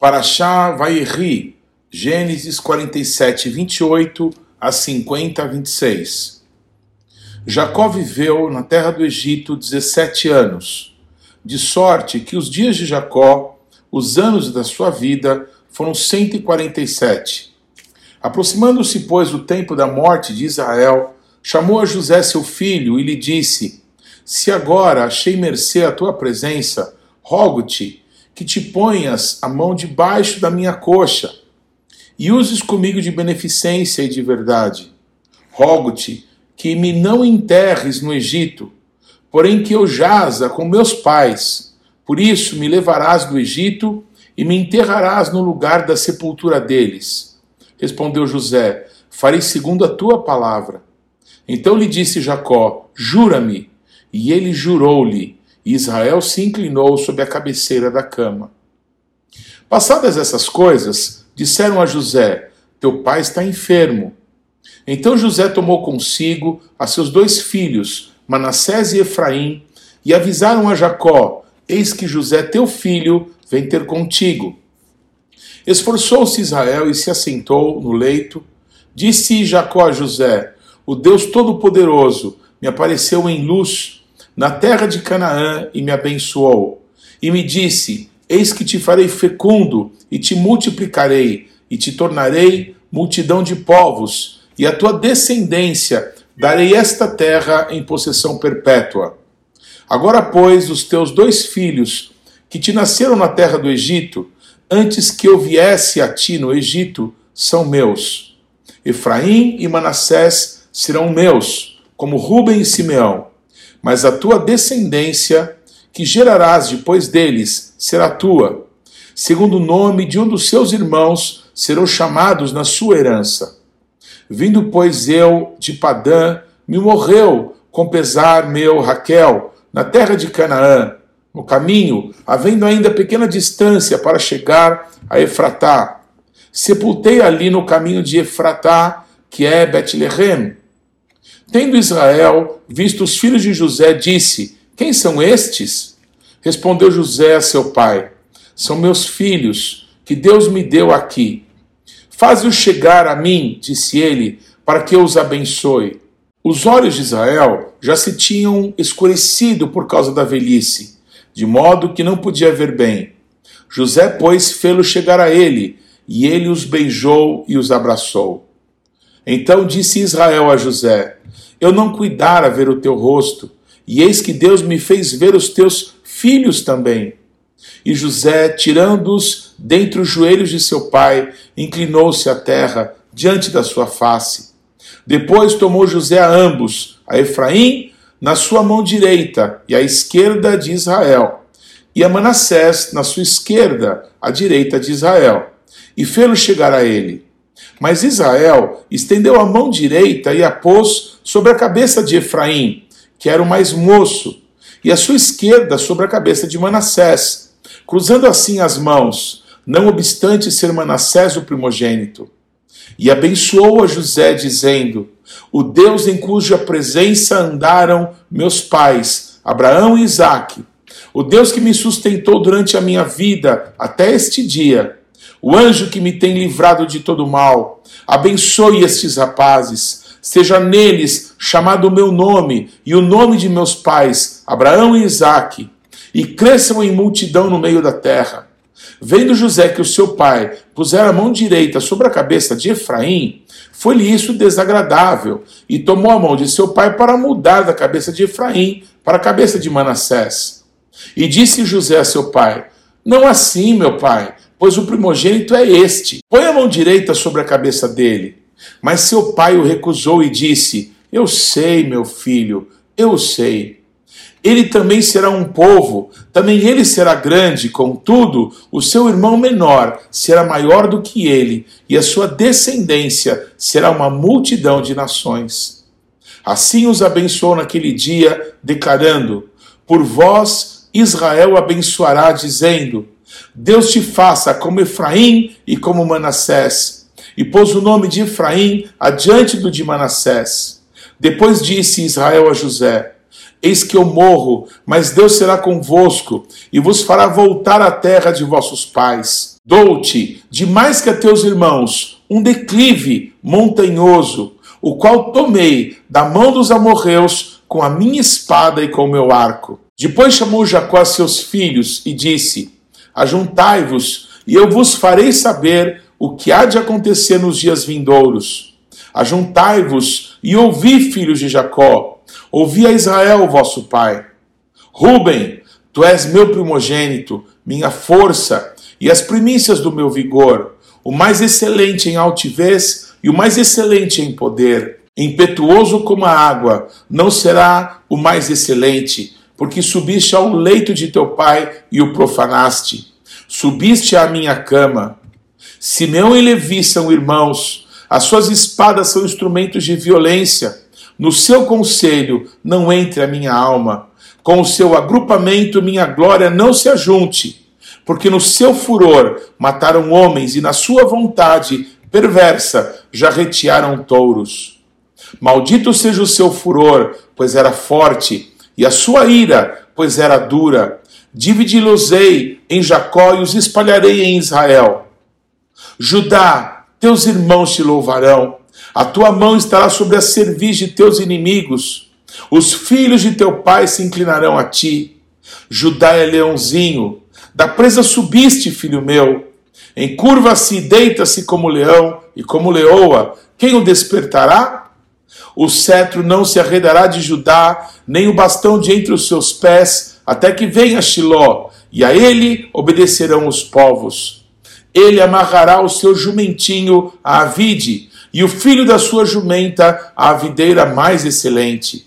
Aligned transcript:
Paraxá 0.00 0.70
Vaierri, 0.70 1.58
Gênesis 1.90 2.58
47, 2.58 3.50
28 3.50 4.30
a 4.58 4.72
50, 4.72 5.46
26. 5.46 6.42
Jacó 7.46 7.86
viveu 7.86 8.48
na 8.48 8.62
terra 8.62 8.92
do 8.92 9.04
Egito 9.04 9.54
17 9.54 10.30
anos, 10.30 10.98
de 11.44 11.58
sorte 11.58 12.18
que 12.18 12.34
os 12.34 12.48
dias 12.48 12.76
de 12.76 12.86
Jacó, 12.86 13.58
os 13.92 14.16
anos 14.16 14.50
da 14.50 14.64
sua 14.64 14.88
vida, 14.88 15.46
foram 15.68 15.92
147. 15.92 17.54
Aproximando-se, 18.22 19.00
pois, 19.00 19.34
o 19.34 19.40
tempo 19.40 19.76
da 19.76 19.86
morte 19.86 20.34
de 20.34 20.46
Israel, 20.46 21.14
chamou 21.42 21.78
a 21.78 21.84
José 21.84 22.22
seu 22.22 22.42
filho 22.42 22.98
e 22.98 23.02
lhe 23.02 23.16
disse: 23.16 23.84
Se 24.24 24.50
agora 24.50 25.04
achei 25.04 25.36
mercê 25.36 25.84
à 25.84 25.92
tua 25.92 26.14
presença, 26.14 26.96
rogo-te 27.22 28.00
que 28.40 28.44
te 28.46 28.58
ponhas 28.58 29.38
a 29.42 29.50
mão 29.50 29.74
debaixo 29.74 30.40
da 30.40 30.50
minha 30.50 30.72
coxa 30.72 31.30
e 32.18 32.32
uses 32.32 32.62
comigo 32.62 32.98
de 32.98 33.10
beneficência 33.10 34.00
e 34.00 34.08
de 34.08 34.22
verdade. 34.22 34.90
Rogo-te 35.52 36.26
que 36.56 36.74
me 36.74 36.90
não 36.90 37.22
enterres 37.22 38.00
no 38.00 38.14
Egito, 38.14 38.72
porém 39.30 39.62
que 39.62 39.74
eu 39.74 39.86
jaza 39.86 40.48
com 40.48 40.64
meus 40.64 40.94
pais. 40.94 41.76
Por 42.06 42.18
isso 42.18 42.56
me 42.56 42.66
levarás 42.66 43.26
do 43.26 43.38
Egito 43.38 44.02
e 44.34 44.42
me 44.42 44.56
enterrarás 44.56 45.30
no 45.30 45.42
lugar 45.42 45.84
da 45.84 45.94
sepultura 45.94 46.58
deles. 46.58 47.38
Respondeu 47.78 48.26
José: 48.26 48.86
Farei 49.10 49.42
segundo 49.42 49.84
a 49.84 49.88
tua 49.88 50.22
palavra. 50.22 50.82
Então 51.46 51.76
lhe 51.76 51.86
disse 51.86 52.22
Jacó: 52.22 52.88
Jura-me. 52.94 53.68
E 54.10 54.32
ele 54.32 54.54
jurou-lhe. 54.54 55.38
Israel 55.64 56.20
se 56.20 56.44
inclinou 56.44 56.96
sobre 56.96 57.22
a 57.22 57.26
cabeceira 57.26 57.90
da 57.90 58.02
cama. 58.02 58.50
Passadas 59.68 60.16
essas 60.16 60.48
coisas, 60.48 61.26
disseram 61.34 61.80
a 61.80 61.86
José: 61.86 62.50
Teu 62.78 63.02
pai 63.02 63.20
está 63.20 63.44
enfermo. 63.44 64.14
Então 64.86 65.16
José 65.16 65.48
tomou 65.48 65.82
consigo 65.82 66.60
a 66.78 66.86
seus 66.86 67.10
dois 67.10 67.40
filhos, 67.40 68.12
Manassés 68.26 68.92
e 68.92 68.98
Efraim, 68.98 69.62
e 70.04 70.14
avisaram 70.14 70.68
a 70.68 70.74
Jacó: 70.74 71.44
Eis 71.68 71.92
que 71.92 72.06
José, 72.06 72.42
teu 72.42 72.66
filho, 72.66 73.32
vem 73.48 73.68
ter 73.68 73.86
contigo. 73.86 74.58
Esforçou-se 75.66 76.40
Israel 76.40 76.90
e 76.90 76.94
se 76.94 77.10
assentou 77.10 77.80
no 77.80 77.92
leito. 77.92 78.42
Disse 78.94 79.44
Jacó 79.44 79.86
a 79.86 79.92
José: 79.92 80.54
O 80.86 80.96
Deus 80.96 81.26
Todo-Poderoso 81.26 82.38
me 82.60 82.66
apareceu 82.66 83.28
em 83.28 83.44
luz 83.44 83.99
na 84.40 84.50
terra 84.50 84.86
de 84.86 85.02
Canaã 85.02 85.68
e 85.74 85.82
me 85.82 85.90
abençoou. 85.92 86.82
E 87.20 87.30
me 87.30 87.42
disse: 87.42 88.08
Eis 88.26 88.54
que 88.54 88.64
te 88.64 88.78
farei 88.78 89.06
fecundo 89.06 89.92
e 90.10 90.18
te 90.18 90.34
multiplicarei 90.34 91.50
e 91.70 91.76
te 91.76 91.92
tornarei 91.92 92.74
multidão 92.90 93.42
de 93.42 93.54
povos, 93.54 94.40
e 94.56 94.66
a 94.66 94.74
tua 94.74 94.94
descendência 94.94 96.14
darei 96.34 96.74
esta 96.74 97.06
terra 97.06 97.68
em 97.70 97.82
possessão 97.82 98.38
perpétua. 98.38 99.18
Agora, 99.86 100.22
pois, 100.22 100.70
os 100.70 100.84
teus 100.84 101.10
dois 101.10 101.44
filhos, 101.44 102.12
que 102.48 102.58
te 102.58 102.72
nasceram 102.72 103.16
na 103.16 103.28
terra 103.28 103.58
do 103.58 103.68
Egito, 103.68 104.30
antes 104.70 105.10
que 105.10 105.28
eu 105.28 105.38
viesse 105.38 106.00
a 106.00 106.10
ti 106.10 106.38
no 106.38 106.54
Egito, 106.54 107.14
são 107.34 107.66
meus. 107.66 108.40
Efraim 108.86 109.56
e 109.58 109.68
Manassés 109.68 110.66
serão 110.72 111.10
meus, 111.10 111.78
como 111.94 112.16
Ruben 112.16 112.58
e 112.58 112.64
Simeão 112.64 113.29
mas 113.82 114.04
a 114.04 114.12
tua 114.12 114.38
descendência, 114.38 115.56
que 115.92 116.04
gerarás 116.04 116.68
depois 116.68 117.08
deles, 117.08 117.74
será 117.78 118.10
tua. 118.10 118.66
Segundo 119.14 119.56
o 119.56 119.64
nome 119.64 120.06
de 120.06 120.18
um 120.18 120.28
dos 120.28 120.48
seus 120.48 120.72
irmãos, 120.72 121.50
serão 121.54 121.86
chamados 121.86 122.52
na 122.52 122.64
sua 122.64 122.96
herança. 122.96 123.58
Vindo, 124.28 124.64
pois, 124.64 125.08
eu 125.08 125.56
de 125.58 125.72
Padã, 125.72 126.40
me 126.66 126.78
morreu 126.78 127.56
com 127.70 127.88
pesar 127.88 128.48
meu 128.48 128.80
Raquel, 128.80 129.54
na 129.72 129.84
terra 129.84 130.14
de 130.14 130.28
Canaã. 130.28 130.96
No 131.34 131.44
caminho, 131.44 132.14
havendo 132.26 132.66
ainda 132.66 132.90
pequena 132.90 133.26
distância 133.26 133.98
para 133.98 134.18
chegar 134.18 134.90
a 135.08 135.20
Efratá. 135.20 136.00
Sepultei 136.52 137.20
ali 137.20 137.50
no 137.50 137.64
caminho 137.64 138.02
de 138.02 138.18
Efratá, 138.18 139.04
que 139.28 139.46
é 139.46 139.64
Betlehem, 139.64 140.56
Tendo 141.52 141.76
Israel 141.76 142.62
visto 142.68 143.02
os 143.02 143.18
filhos 143.18 143.42
de 143.42 143.52
José, 143.52 143.92
disse: 143.92 144.56
Quem 144.76 144.92
são 144.92 145.20
estes? 145.20 145.96
Respondeu 146.40 146.90
José 146.90 147.34
a 147.34 147.40
seu 147.40 147.70
pai: 147.70 148.12
São 148.54 148.76
meus 148.76 149.06
filhos, 149.06 149.88
que 150.04 150.14
Deus 150.14 150.48
me 150.48 150.62
deu 150.62 150.92
aqui. 150.92 151.44
Faze-os 152.08 152.54
chegar 152.54 153.06
a 153.06 153.16
mim, 153.16 153.58
disse 153.60 153.98
ele, 153.98 154.40
para 154.64 154.82
que 154.82 154.94
eu 154.94 155.02
os 155.02 155.16
abençoe. 155.16 156.00
Os 156.44 156.66
olhos 156.66 156.94
de 156.94 157.02
Israel 157.02 157.74
já 157.80 157.96
se 157.96 158.16
tinham 158.16 158.72
escurecido 158.78 159.68
por 159.68 159.86
causa 159.86 160.12
da 160.12 160.22
velhice, 160.22 160.98
de 161.34 161.46
modo 161.46 161.92
que 161.92 162.04
não 162.04 162.16
podia 162.16 162.52
ver 162.52 162.76
bem. 162.76 163.14
José, 163.68 164.08
pois, 164.08 164.52
fê-los 164.52 164.86
chegar 164.86 165.18
a 165.18 165.30
ele, 165.30 165.78
e 166.06 166.26
ele 166.26 166.48
os 166.48 166.64
beijou 166.64 167.44
e 167.48 167.56
os 167.56 167.70
abraçou. 167.70 168.48
Então 169.26 169.66
disse 169.66 170.00
Israel 170.00 170.50
a 170.50 170.56
José: 170.56 171.18
eu 171.60 171.72
não 171.72 171.92
cuidara 171.92 172.48
ver 172.48 172.68
o 172.68 172.80
teu 172.80 172.94
rosto, 172.94 173.50
e 173.86 174.02
eis 174.02 174.20
que 174.20 174.32
Deus 174.32 174.62
me 174.62 174.78
fez 174.78 175.12
ver 175.12 175.34
os 175.34 175.48
teus 175.48 175.94
filhos 176.04 176.62
também. 176.62 177.14
E 177.84 177.94
José, 177.94 178.48
tirando-os 178.50 179.54
dentre 179.58 180.00
os 180.00 180.08
joelhos 180.08 180.50
de 180.50 180.60
seu 180.60 180.90
pai, 180.90 181.32
inclinou-se 181.56 182.28
à 182.28 182.34
terra 182.34 182.94
diante 183.12 183.50
da 183.50 183.62
sua 183.62 183.86
face. 183.86 184.50
Depois 185.06 185.54
tomou 185.54 185.86
José 185.86 186.18
a 186.18 186.30
ambos, 186.30 187.00
a 187.06 187.18
Efraim 187.18 187.92
na 188.20 188.34
sua 188.36 188.62
mão 188.62 188.82
direita 188.82 189.62
e 189.66 189.74
à 189.74 189.80
esquerda 189.80 190.56
de 190.56 190.72
Israel, 190.72 191.44
e 191.94 192.04
a 192.04 192.08
Manassés 192.08 192.92
na 192.92 193.02
sua 193.02 193.22
esquerda, 193.22 194.04
à 194.20 194.30
direita 194.30 194.78
de 194.78 194.92
Israel, 194.92 195.50
e 195.96 196.04
fê-lo 196.04 196.36
chegar 196.36 196.72
a 196.72 196.84
ele. 196.84 197.24
Mas 197.80 198.02
Israel 198.02 198.84
estendeu 198.90 199.40
a 199.40 199.46
mão 199.46 199.70
direita 199.70 200.34
e 200.34 200.44
a 200.44 200.50
pôs 200.50 201.18
sobre 201.24 201.50
a 201.50 201.54
cabeça 201.54 202.02
de 202.02 202.16
Efraim, 202.16 202.84
que 203.18 203.28
era 203.28 203.42
o 203.42 203.46
mais 203.46 203.72
moço, 203.72 204.42
e 204.82 204.90
a 204.90 204.96
sua 204.96 205.16
esquerda 205.16 205.78
sobre 205.78 206.04
a 206.04 206.08
cabeça 206.08 206.46
de 206.46 206.58
Manassés, 206.58 207.54
cruzando 207.86 208.26
assim 208.26 208.60
as 208.60 208.78
mãos, 208.78 209.44
não 209.66 209.88
obstante 209.88 210.50
ser 210.50 210.72
Manassés 210.72 211.36
o 211.36 211.42
primogênito. 211.42 212.30
E 212.98 213.10
abençoou 213.10 213.82
a 213.82 213.86
José, 213.86 214.34
dizendo: 214.34 215.08
O 215.52 215.62
Deus 215.62 216.06
em 216.06 216.16
cuja 216.16 216.58
presença 216.58 217.38
andaram 217.38 218.14
meus 218.30 218.60
pais, 218.60 219.40
Abraão 219.44 219.96
e 219.96 220.02
Isaque, 220.02 220.64
o 221.12 221.22
Deus 221.22 221.52
que 221.52 221.60
me 221.60 221.74
sustentou 221.74 222.42
durante 222.42 222.76
a 222.76 222.80
minha 222.80 223.04
vida 223.04 223.74
até 223.78 224.12
este 224.12 224.46
dia, 224.46 224.98
o 225.42 225.56
anjo 225.56 225.90
que 225.90 226.00
me 226.00 226.12
tem 226.12 226.34
livrado 226.34 226.86
de 226.86 227.00
todo 227.00 227.26
mal, 227.26 227.82
abençoe 228.06 228.82
estes 228.82 229.16
rapazes, 229.16 230.16
seja 230.20 230.60
neles 230.60 231.34
chamado 231.38 231.88
o 231.88 231.90
meu 231.90 232.12
nome 232.12 232.70
e 232.84 232.94
o 232.94 233.00
nome 233.00 233.36
de 233.36 233.48
meus 233.48 233.74
pais, 233.74 234.42
Abraão 234.46 234.96
e 234.96 235.04
Isaque, 235.04 235.70
e 236.12 236.26
cresçam 236.26 236.82
em 236.82 236.92
multidão 236.92 237.48
no 237.48 237.58
meio 237.58 237.80
da 237.80 237.92
terra. 237.92 238.48
Vendo 239.00 239.34
José 239.34 239.68
que 239.68 239.80
o 239.80 239.84
seu 239.84 240.08
pai 240.08 240.58
pusera 240.74 241.08
a 241.08 241.12
mão 241.12 241.32
direita 241.32 241.80
sobre 241.80 242.06
a 242.06 242.10
cabeça 242.10 242.54
de 242.54 242.70
Efraim, 242.70 243.42
foi-lhe 243.72 244.10
isso 244.10 244.34
desagradável, 244.34 245.42
e 245.66 245.78
tomou 245.78 246.10
a 246.10 246.18
mão 246.18 246.36
de 246.36 246.48
seu 246.50 246.68
pai 246.68 246.96
para 246.96 247.16
mudar 247.16 247.62
da 247.62 247.72
cabeça 247.72 248.12
de 248.12 248.24
Efraim 248.24 248.84
para 249.02 249.16
a 249.16 249.20
cabeça 249.20 249.58
de 249.58 249.70
Manassés. 249.70 250.64
E 251.16 251.26
disse 251.26 251.64
José 251.64 251.98
a 251.98 252.04
seu 252.04 252.30
pai: 252.30 252.66
Não 253.04 253.26
assim, 253.26 253.74
meu 253.74 253.96
pai, 253.96 254.34
pois 254.60 254.76
o 254.76 254.84
primogênito 254.84 255.54
é 255.54 255.66
este. 255.66 256.20
Põe 256.28 256.44
a 256.44 256.52
mão 256.52 256.68
direita 256.68 257.14
sobre 257.14 257.40
a 257.40 257.44
cabeça 257.44 257.88
dele. 257.88 258.36
Mas 258.82 259.00
seu 259.00 259.32
pai 259.32 259.56
o 259.56 259.64
recusou 259.64 260.22
e 260.22 260.28
disse: 260.28 260.92
Eu 261.10 261.26
sei, 261.26 261.82
meu 261.82 262.04
filho, 262.04 262.68
eu 262.94 263.16
sei. 263.16 263.80
Ele 264.44 264.64
também 264.64 265.00
será 265.00 265.30
um 265.30 265.44
povo, 265.44 266.10
também 266.30 266.58
ele 266.58 266.84
será 266.84 267.14
grande, 267.14 267.68
contudo, 267.68 268.54
o 268.70 268.80
seu 268.80 269.08
irmão 269.08 269.36
menor 269.36 269.98
será 270.10 270.44
maior 270.44 270.88
do 270.88 271.02
que 271.02 271.26
ele, 271.26 271.66
e 271.86 271.96
a 271.96 272.02
sua 272.02 272.26
descendência 272.26 273.48
será 273.58 273.90
uma 273.90 274.08
multidão 274.08 274.80
de 274.80 274.94
nações. 274.94 275.84
Assim 276.44 276.86
os 276.86 277.02
abençoou 277.02 277.56
naquele 277.56 277.92
dia, 277.92 278.54
declarando: 278.62 279.48
Por 279.86 280.02
vós 280.02 280.88
Israel 280.92 281.56
abençoará, 281.56 282.32
dizendo: 282.32 283.08
Deus 283.54 283.90
te 283.90 284.00
faça 284.00 284.54
como 284.54 284.80
Efraim 284.80 285.56
e 285.66 285.76
como 285.76 286.06
Manassés. 286.06 287.08
E 287.36 287.44
pôs 287.44 287.74
o 287.74 287.80
nome 287.80 288.08
de 288.08 288.22
Efraim 288.22 288.88
adiante 288.98 289.56
do 289.56 289.70
de 289.70 289.84
Manassés. 289.84 290.80
Depois 291.18 291.62
disse 291.62 292.04
Israel 292.04 292.48
a 292.48 292.54
José: 292.54 293.12
Eis 293.62 293.84
que 293.84 293.96
eu 293.96 294.04
morro, 294.04 294.66
mas 294.86 295.10
Deus 295.10 295.32
será 295.32 295.58
convosco 295.58 296.46
e 296.72 296.80
vos 296.80 297.02
fará 297.02 297.26
voltar 297.26 297.82
à 297.82 297.90
terra 297.90 298.30
de 298.30 298.42
vossos 298.42 298.86
pais. 298.86 299.56
Dou-te, 299.64 300.42
de 300.50 300.64
mais 300.64 301.00
que 301.00 301.10
a 301.10 301.16
teus 301.16 301.44
irmãos, 301.44 302.22
um 302.28 302.42
declive 302.42 303.34
montanhoso, 303.42 304.54
o 304.80 304.96
qual 304.96 305.30
tomei 305.32 305.98
da 306.08 306.24
mão 306.24 306.52
dos 306.52 306.70
amorreus 306.70 307.60
com 307.68 307.82
a 307.82 307.90
minha 307.90 308.20
espada 308.20 308.82
e 308.82 308.88
com 308.88 309.04
o 309.04 309.10
meu 309.10 309.30
arco. 309.30 309.78
Depois 309.98 310.32
chamou 310.32 310.64
Jacó 310.64 310.96
a 310.96 311.04
seus 311.04 311.40
filhos 311.40 312.00
e 312.06 312.14
disse: 312.14 312.72
Ajuntai-vos, 313.14 314.28
e 314.46 314.54
eu 314.54 314.70
vos 314.70 314.94
farei 314.94 315.32
saber 315.32 316.02
o 316.18 316.36
que 316.36 316.52
há 316.52 316.64
de 316.64 316.78
acontecer 316.78 317.38
nos 317.38 317.58
dias 317.58 317.84
vindouros. 317.84 318.78
Ajuntai-vos 319.12 320.38
e 320.42 320.56
ouvi, 320.56 321.10
filhos 321.12 321.38
de 321.38 321.48
Jacó, 321.48 322.22
ouvi 322.50 322.86
a 322.86 322.92
Israel, 322.92 323.48
vosso 323.48 323.84
pai. 323.84 324.26
Ruben, 324.92 325.60
tu 325.92 326.04
és 326.04 326.26
meu 326.26 326.50
primogênito, 326.50 327.44
minha 327.64 327.90
força 327.90 328.74
e 329.00 329.10
as 329.10 329.22
primícias 329.22 329.80
do 329.80 329.90
meu 329.90 330.10
vigor, 330.10 330.76
o 331.02 331.10
mais 331.10 331.40
excelente 331.40 332.10
em 332.10 332.16
altivez 332.16 333.14
e 333.22 333.30
o 333.30 333.34
mais 333.34 333.56
excelente 333.56 334.20
em 334.20 334.32
poder. 334.32 335.00
Impetuoso 335.16 336.00
como 336.00 336.24
a 336.24 336.30
água, 336.30 336.88
não 337.08 337.30
será 337.30 338.02
o 338.08 338.16
mais 338.16 338.50
excelente, 338.50 339.36
porque 339.60 339.82
subiste 339.82 340.34
ao 340.34 340.54
leito 340.54 340.94
de 340.94 341.08
teu 341.08 341.26
pai 341.26 341.70
e 341.92 342.00
o 342.00 342.14
profanaste. 342.14 343.12
Subiste 343.46 344.16
à 344.16 344.26
minha 344.26 344.56
cama. 344.56 345.20
Simeão 345.78 346.34
e 346.34 346.40
Levi 346.40 346.82
são 346.82 347.12
irmãos, 347.12 347.86
as 348.08 348.24
suas 348.24 348.48
espadas 348.48 349.08
são 349.08 349.22
instrumentos 349.22 349.84
de 349.84 349.94
violência. 349.96 350.84
No 351.18 351.30
seu 351.30 351.66
conselho 351.66 352.50
não 352.64 352.90
entre 352.90 353.22
a 353.22 353.26
minha 353.26 353.52
alma. 353.52 354.08
Com 354.42 354.62
o 354.62 354.64
seu 354.64 354.96
agrupamento, 354.96 355.82
minha 355.82 356.06
glória 356.06 356.48
não 356.48 356.72
se 356.72 356.88
ajunte. 356.88 357.70
Porque 358.06 358.30
no 358.30 358.40
seu 358.40 358.74
furor 358.74 359.42
mataram 359.58 360.10
homens 360.10 360.56
e 360.56 360.62
na 360.62 360.72
sua 360.72 361.04
vontade 361.04 361.86
perversa 362.10 363.04
já 363.12 363.28
retearam 363.28 363.98
touros. 364.04 364.80
Maldito 365.38 365.92
seja 365.92 366.22
o 366.22 366.26
seu 366.26 366.50
furor, 366.50 367.14
pois 367.36 367.54
era 367.54 367.72
forte, 367.72 368.49
e 368.80 368.86
a 368.86 368.90
sua 368.90 369.26
ira, 369.26 369.88
pois 369.94 370.18
era 370.18 370.38
dura. 370.38 371.02
Dividi-los-ei 371.34 372.62
em 372.70 372.82
Jacó 372.82 373.34
e 373.34 373.42
os 373.42 373.54
espalharei 373.54 374.22
em 374.22 374.38
Israel. 374.38 375.06
Judá, 375.98 376.86
teus 376.98 377.26
irmãos 377.26 377.74
te 377.74 377.82
louvarão. 377.82 378.56
A 378.94 379.04
tua 379.04 379.30
mão 379.32 379.54
estará 379.54 379.90
sobre 379.90 380.16
a 380.16 380.22
cerviz 380.22 380.78
de 380.78 380.88
teus 380.88 381.20
inimigos. 381.20 382.10
Os 382.50 382.72
filhos 382.72 383.20
de 383.20 383.32
teu 383.32 383.58
pai 383.58 383.86
se 383.86 384.02
inclinarão 384.02 384.56
a 384.56 384.64
ti. 384.64 385.20
Judá 385.68 386.14
é 386.14 386.24
leãozinho. 386.24 387.20
Da 387.54 387.68
presa 387.68 388.02
subiste, 388.02 388.70
filho 388.70 389.02
meu. 389.02 389.52
Encurva-se 389.94 390.78
e 390.78 390.80
deita-se 390.80 391.44
como 391.44 391.68
leão 391.68 392.20
e 392.34 392.42
como 392.42 392.70
leoa. 392.70 393.34
Quem 393.58 393.74
o 393.74 393.84
despertará? 393.84 394.79
O 395.54 395.68
cetro 395.68 396.22
não 396.22 396.44
se 396.44 396.58
arredará 396.60 397.06
de 397.06 397.20
Judá, 397.20 397.90
nem 398.06 398.28
o 398.28 398.34
bastão 398.34 398.78
de 398.78 398.92
entre 398.92 399.12
os 399.12 399.28
seus 399.28 399.52
pés, 399.52 400.20
até 400.26 400.52
que 400.52 400.66
venha 400.66 401.02
Shiló, 401.02 401.70
e 401.92 402.04
a 402.04 402.14
ele 402.14 402.68
obedecerão 402.72 403.48
os 403.48 403.62
povos 403.62 404.40
ele 404.94 405.20
amarrará 405.20 405.80
o 405.80 405.88
seu 405.88 406.14
jumentinho 406.14 407.12
à 407.22 407.44
vide, 407.44 408.10
e 408.32 408.44
o 408.44 408.48
filho 408.48 408.84
da 408.84 408.98
sua 408.98 409.24
jumenta 409.24 410.12
à 410.16 410.32
videira 410.34 410.86
mais 410.86 411.24
excelente. 411.24 412.06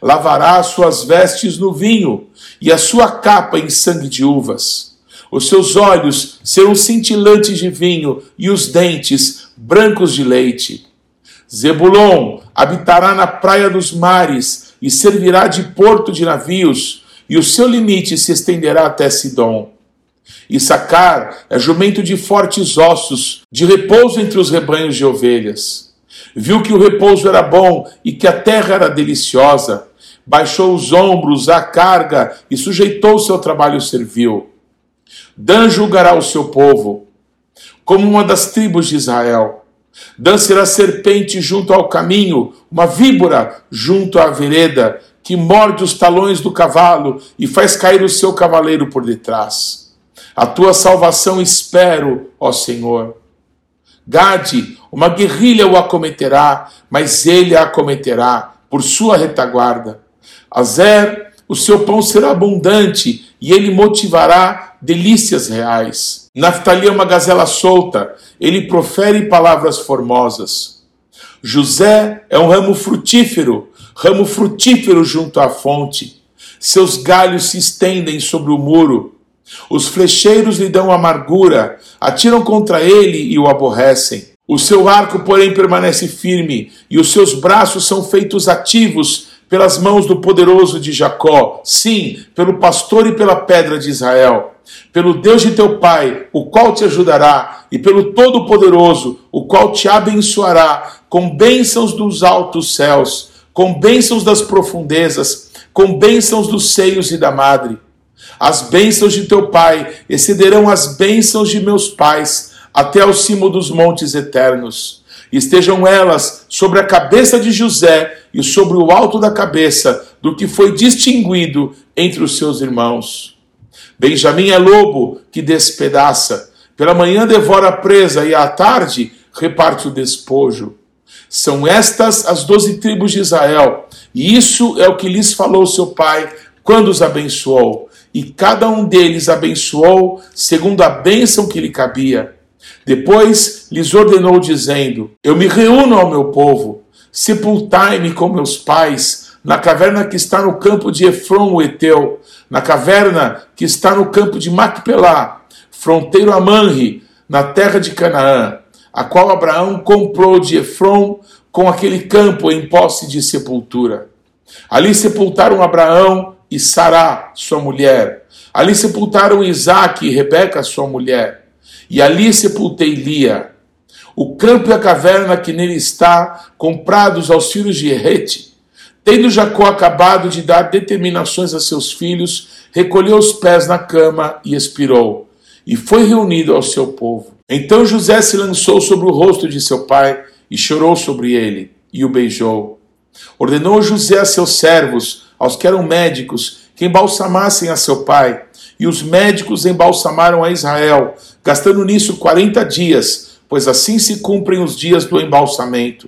Lavará 0.00 0.58
as 0.58 0.68
suas 0.68 1.04
vestes 1.04 1.58
no 1.58 1.72
vinho, 1.72 2.28
e 2.60 2.72
a 2.72 2.78
sua 2.78 3.10
capa 3.10 3.58
em 3.58 3.70
sangue 3.70 4.08
de 4.08 4.24
uvas. 4.24 4.94
Os 5.30 5.48
seus 5.48 5.76
olhos 5.76 6.38
serão 6.44 6.74
cintilantes 6.74 7.58
de 7.58 7.68
vinho, 7.70 8.22
e 8.38 8.50
os 8.50 8.68
dentes 8.68 9.48
brancos 9.56 10.12
de 10.12 10.24
leite. 10.24 10.86
Zebulon 11.54 12.40
habitará 12.52 13.14
na 13.14 13.28
praia 13.28 13.70
dos 13.70 13.92
mares, 13.92 14.74
e 14.82 14.90
servirá 14.90 15.46
de 15.46 15.62
porto 15.62 16.10
de 16.10 16.24
navios, 16.24 17.04
e 17.28 17.38
o 17.38 17.42
seu 17.42 17.68
limite 17.68 18.18
se 18.18 18.32
estenderá 18.32 18.86
até 18.86 19.08
Sidom. 19.08 19.70
Issacar 20.50 21.44
é 21.48 21.58
jumento 21.58 22.02
de 22.02 22.16
fortes 22.16 22.76
ossos, 22.76 23.42
de 23.52 23.64
repouso 23.64 24.20
entre 24.20 24.38
os 24.38 24.50
rebanhos 24.50 24.96
de 24.96 25.04
ovelhas. 25.04 25.94
Viu 26.34 26.60
que 26.60 26.72
o 26.72 26.78
repouso 26.78 27.28
era 27.28 27.42
bom 27.42 27.88
e 28.04 28.12
que 28.12 28.26
a 28.26 28.32
terra 28.32 28.74
era 28.74 28.88
deliciosa. 28.88 29.86
Baixou 30.26 30.74
os 30.74 30.92
ombros 30.92 31.48
à 31.48 31.62
carga 31.62 32.36
e 32.50 32.56
sujeitou 32.56 33.18
seu 33.18 33.38
trabalho 33.38 33.80
servil. 33.80 34.50
Dan 35.36 35.68
julgará 35.68 36.14
o 36.14 36.22
seu 36.22 36.46
povo, 36.46 37.06
como 37.84 38.08
uma 38.08 38.24
das 38.24 38.52
tribos 38.52 38.88
de 38.88 38.96
Israel. 38.96 39.63
Dan 40.18 40.38
será 40.38 40.66
serpente 40.66 41.40
junto 41.40 41.72
ao 41.72 41.88
caminho, 41.88 42.52
uma 42.70 42.86
víbora 42.86 43.62
junto 43.70 44.18
à 44.18 44.30
vereda, 44.30 45.00
que 45.22 45.36
morde 45.36 45.82
os 45.82 45.94
talões 45.94 46.40
do 46.40 46.52
cavalo 46.52 47.20
e 47.38 47.46
faz 47.46 47.76
cair 47.76 48.02
o 48.02 48.08
seu 48.08 48.34
cavaleiro 48.34 48.90
por 48.90 49.04
detrás. 49.04 49.94
A 50.36 50.46
tua 50.46 50.74
salvação 50.74 51.40
espero, 51.40 52.30
ó 52.38 52.52
Senhor. 52.52 53.16
Gade, 54.06 54.78
uma 54.92 55.08
guerrilha 55.08 55.66
o 55.66 55.76
acometerá, 55.76 56.68
mas 56.90 57.26
ele 57.26 57.56
a 57.56 57.62
acometerá 57.62 58.54
por 58.68 58.82
sua 58.82 59.16
retaguarda. 59.16 60.00
Azer, 60.50 61.32
o 61.48 61.56
seu 61.56 61.80
pão 61.84 62.02
será 62.02 62.30
abundante 62.30 63.33
e 63.44 63.52
ele 63.52 63.70
motivará 63.70 64.72
delícias 64.80 65.50
reais. 65.50 66.30
Naftali 66.34 66.88
é 66.88 66.90
uma 66.90 67.04
gazela 67.04 67.44
solta, 67.44 68.14
ele 68.40 68.66
profere 68.66 69.26
palavras 69.26 69.80
formosas. 69.80 70.82
José 71.42 72.24
é 72.30 72.38
um 72.38 72.48
ramo 72.48 72.74
frutífero, 72.74 73.68
ramo 73.94 74.24
frutífero 74.24 75.04
junto 75.04 75.40
à 75.40 75.50
fonte. 75.50 76.22
Seus 76.58 76.96
galhos 76.96 77.50
se 77.50 77.58
estendem 77.58 78.18
sobre 78.18 78.50
o 78.50 78.56
muro. 78.56 79.14
Os 79.68 79.88
flecheiros 79.88 80.56
lhe 80.56 80.70
dão 80.70 80.90
amargura, 80.90 81.78
atiram 82.00 82.40
contra 82.40 82.80
ele 82.80 83.18
e 83.18 83.38
o 83.38 83.46
aborrecem. 83.46 84.24
O 84.48 84.58
seu 84.58 84.88
arco, 84.88 85.20
porém, 85.20 85.52
permanece 85.52 86.08
firme, 86.08 86.72
e 86.88 86.98
os 86.98 87.12
seus 87.12 87.34
braços 87.34 87.86
são 87.86 88.02
feitos 88.02 88.48
ativos 88.48 89.33
pelas 89.48 89.78
mãos 89.78 90.06
do 90.06 90.20
poderoso 90.20 90.80
de 90.80 90.92
Jacó, 90.92 91.60
sim, 91.64 92.24
pelo 92.34 92.58
pastor 92.58 93.06
e 93.06 93.12
pela 93.12 93.36
pedra 93.36 93.78
de 93.78 93.90
Israel. 93.90 94.54
Pelo 94.92 95.20
Deus 95.20 95.42
de 95.42 95.52
teu 95.52 95.78
pai, 95.78 96.26
o 96.32 96.46
qual 96.46 96.72
te 96.72 96.84
ajudará, 96.84 97.66
e 97.70 97.78
pelo 97.78 98.12
Todo-Poderoso, 98.12 99.20
o 99.30 99.44
qual 99.44 99.72
te 99.72 99.88
abençoará, 99.88 101.00
com 101.08 101.36
bênçãos 101.36 101.92
dos 101.92 102.22
altos 102.22 102.74
céus, 102.74 103.30
com 103.52 103.78
bênçãos 103.78 104.24
das 104.24 104.40
profundezas, 104.40 105.50
com 105.72 105.98
bênçãos 105.98 106.48
dos 106.48 106.72
seios 106.72 107.10
e 107.10 107.18
da 107.18 107.30
madre. 107.30 107.78
As 108.40 108.62
bênçãos 108.62 109.12
de 109.12 109.24
teu 109.24 109.48
pai 109.48 109.92
excederão 110.08 110.68
as 110.68 110.96
bênçãos 110.96 111.50
de 111.50 111.60
meus 111.60 111.88
pais, 111.88 112.52
até 112.72 113.02
ao 113.02 113.12
cimo 113.12 113.48
dos 113.48 113.70
montes 113.70 114.14
eternos. 114.14 115.03
Estejam 115.36 115.84
elas 115.84 116.46
sobre 116.48 116.78
a 116.78 116.84
cabeça 116.84 117.40
de 117.40 117.50
José 117.50 118.18
e 118.32 118.40
sobre 118.40 118.76
o 118.76 118.92
alto 118.92 119.18
da 119.18 119.32
cabeça 119.32 120.06
do 120.22 120.36
que 120.36 120.46
foi 120.46 120.76
distinguido 120.76 121.74
entre 121.96 122.22
os 122.22 122.38
seus 122.38 122.60
irmãos. 122.60 123.36
Benjamim 123.98 124.50
é 124.50 124.58
lobo 124.58 125.20
que 125.32 125.42
despedaça, 125.42 126.52
pela 126.76 126.94
manhã 126.94 127.26
devora 127.26 127.66
a 127.66 127.72
presa 127.72 128.24
e 128.24 128.32
à 128.32 128.46
tarde 128.46 129.10
reparte 129.32 129.88
o 129.88 129.90
despojo. 129.90 130.76
São 131.28 131.66
estas 131.66 132.24
as 132.26 132.44
doze 132.44 132.76
tribos 132.76 133.10
de 133.10 133.18
Israel, 133.18 133.88
e 134.14 134.36
isso 134.36 134.80
é 134.80 134.88
o 134.88 134.96
que 134.96 135.08
lhes 135.08 135.32
falou 135.32 135.66
seu 135.66 135.88
pai 135.88 136.32
quando 136.62 136.86
os 136.86 137.02
abençoou 137.02 137.90
e 138.14 138.22
cada 138.22 138.68
um 138.68 138.84
deles 138.84 139.28
abençoou 139.28 140.22
segundo 140.32 140.82
a 140.82 140.88
bênção 140.88 141.48
que 141.48 141.60
lhe 141.60 141.70
cabia. 141.70 142.33
Depois 142.84 143.68
lhes 143.70 143.94
ordenou, 143.94 144.38
dizendo: 144.38 145.10
Eu 145.22 145.36
me 145.36 145.46
reúno 145.46 145.96
ao 145.96 146.10
meu 146.10 146.26
povo, 146.26 146.82
sepultai-me 147.10 148.12
com 148.12 148.28
meus 148.28 148.56
pais, 148.56 149.32
na 149.44 149.58
caverna 149.58 150.04
que 150.04 150.16
está 150.16 150.42
no 150.42 150.58
campo 150.58 150.90
de 150.90 151.04
Efron, 151.04 151.52
o 151.52 151.62
Eteu, 151.62 152.20
na 152.48 152.60
caverna 152.60 153.42
que 153.54 153.64
está 153.64 153.94
no 153.94 154.06
campo 154.06 154.38
de 154.38 154.50
Macpelá, 154.50 155.42
fronteiro 155.70 156.32
a 156.32 156.40
Manre, 156.40 157.02
na 157.28 157.42
terra 157.42 157.78
de 157.78 157.90
Canaã, 157.90 158.58
a 158.92 159.04
qual 159.04 159.30
Abraão 159.30 159.78
comprou 159.78 160.40
de 160.40 160.56
Efron 160.56 161.20
com 161.52 161.68
aquele 161.68 162.00
campo 162.00 162.50
em 162.50 162.68
posse 162.68 163.06
de 163.06 163.22
sepultura. 163.22 164.08
Ali 164.68 164.94
sepultaram 164.94 165.62
Abraão 165.62 166.36
e 166.50 166.58
Sará, 166.58 167.32
sua 167.34 167.58
mulher. 167.58 168.26
Ali 168.52 168.74
sepultaram 168.74 169.42
Isaac 169.42 170.06
e 170.06 170.10
Rebeca, 170.10 170.62
sua 170.62 170.86
mulher. 170.86 171.43
E 171.88 172.00
ali 172.00 172.32
sepultei 172.32 172.94
Lia. 172.94 173.52
O 174.16 174.36
campo 174.36 174.70
e 174.70 174.72
a 174.72 174.78
caverna 174.78 175.36
que 175.36 175.52
nele 175.52 175.74
está, 175.74 176.46
comprados 176.56 177.30
aos 177.30 177.50
filhos 177.50 177.76
de 177.76 177.88
Errete. 177.88 178.54
Tendo 179.02 179.28
Jacó 179.28 179.66
acabado 179.66 180.28
de 180.28 180.40
dar 180.40 180.62
determinações 180.62 181.52
a 181.52 181.60
seus 181.60 181.92
filhos, 181.92 182.48
recolheu 182.72 183.18
os 183.18 183.34
pés 183.34 183.66
na 183.68 183.78
cama 183.78 184.40
e 184.44 184.54
expirou. 184.54 185.28
e 185.66 185.76
foi 185.76 186.06
reunido 186.06 186.54
ao 186.54 186.62
seu 186.62 186.88
povo. 186.88 187.32
Então 187.48 187.86
José 187.86 188.20
se 188.20 188.36
lançou 188.36 188.80
sobre 188.80 189.06
o 189.06 189.12
rosto 189.12 189.48
de 189.48 189.60
seu 189.60 189.86
pai 189.86 190.22
e 190.50 190.58
chorou 190.58 190.94
sobre 190.94 191.32
ele 191.32 191.72
e 191.92 192.04
o 192.04 192.08
beijou. 192.08 192.78
Ordenou 193.38 193.80
José 193.80 194.18
a 194.18 194.24
seus 194.24 194.58
servos, 194.58 195.26
aos 195.38 195.56
que 195.56 195.66
eram 195.66 195.82
médicos, 195.82 196.64
que 196.74 196.84
embalsamassem 196.84 197.70
a 197.70 197.76
seu 197.76 198.04
pai. 198.04 198.44
E 198.84 198.86
os 198.86 199.02
médicos 199.02 199.64
embalsamaram 199.64 200.44
a 200.44 200.50
Israel, 200.50 201.14
gastando 201.42 201.82
nisso 201.86 202.18
quarenta 202.18 202.62
dias, 202.62 203.38
pois 203.48 203.66
assim 203.66 203.98
se 203.98 204.18
cumprem 204.18 204.62
os 204.62 204.76
dias 204.76 205.06
do 205.06 205.18
embalsamento. 205.18 206.06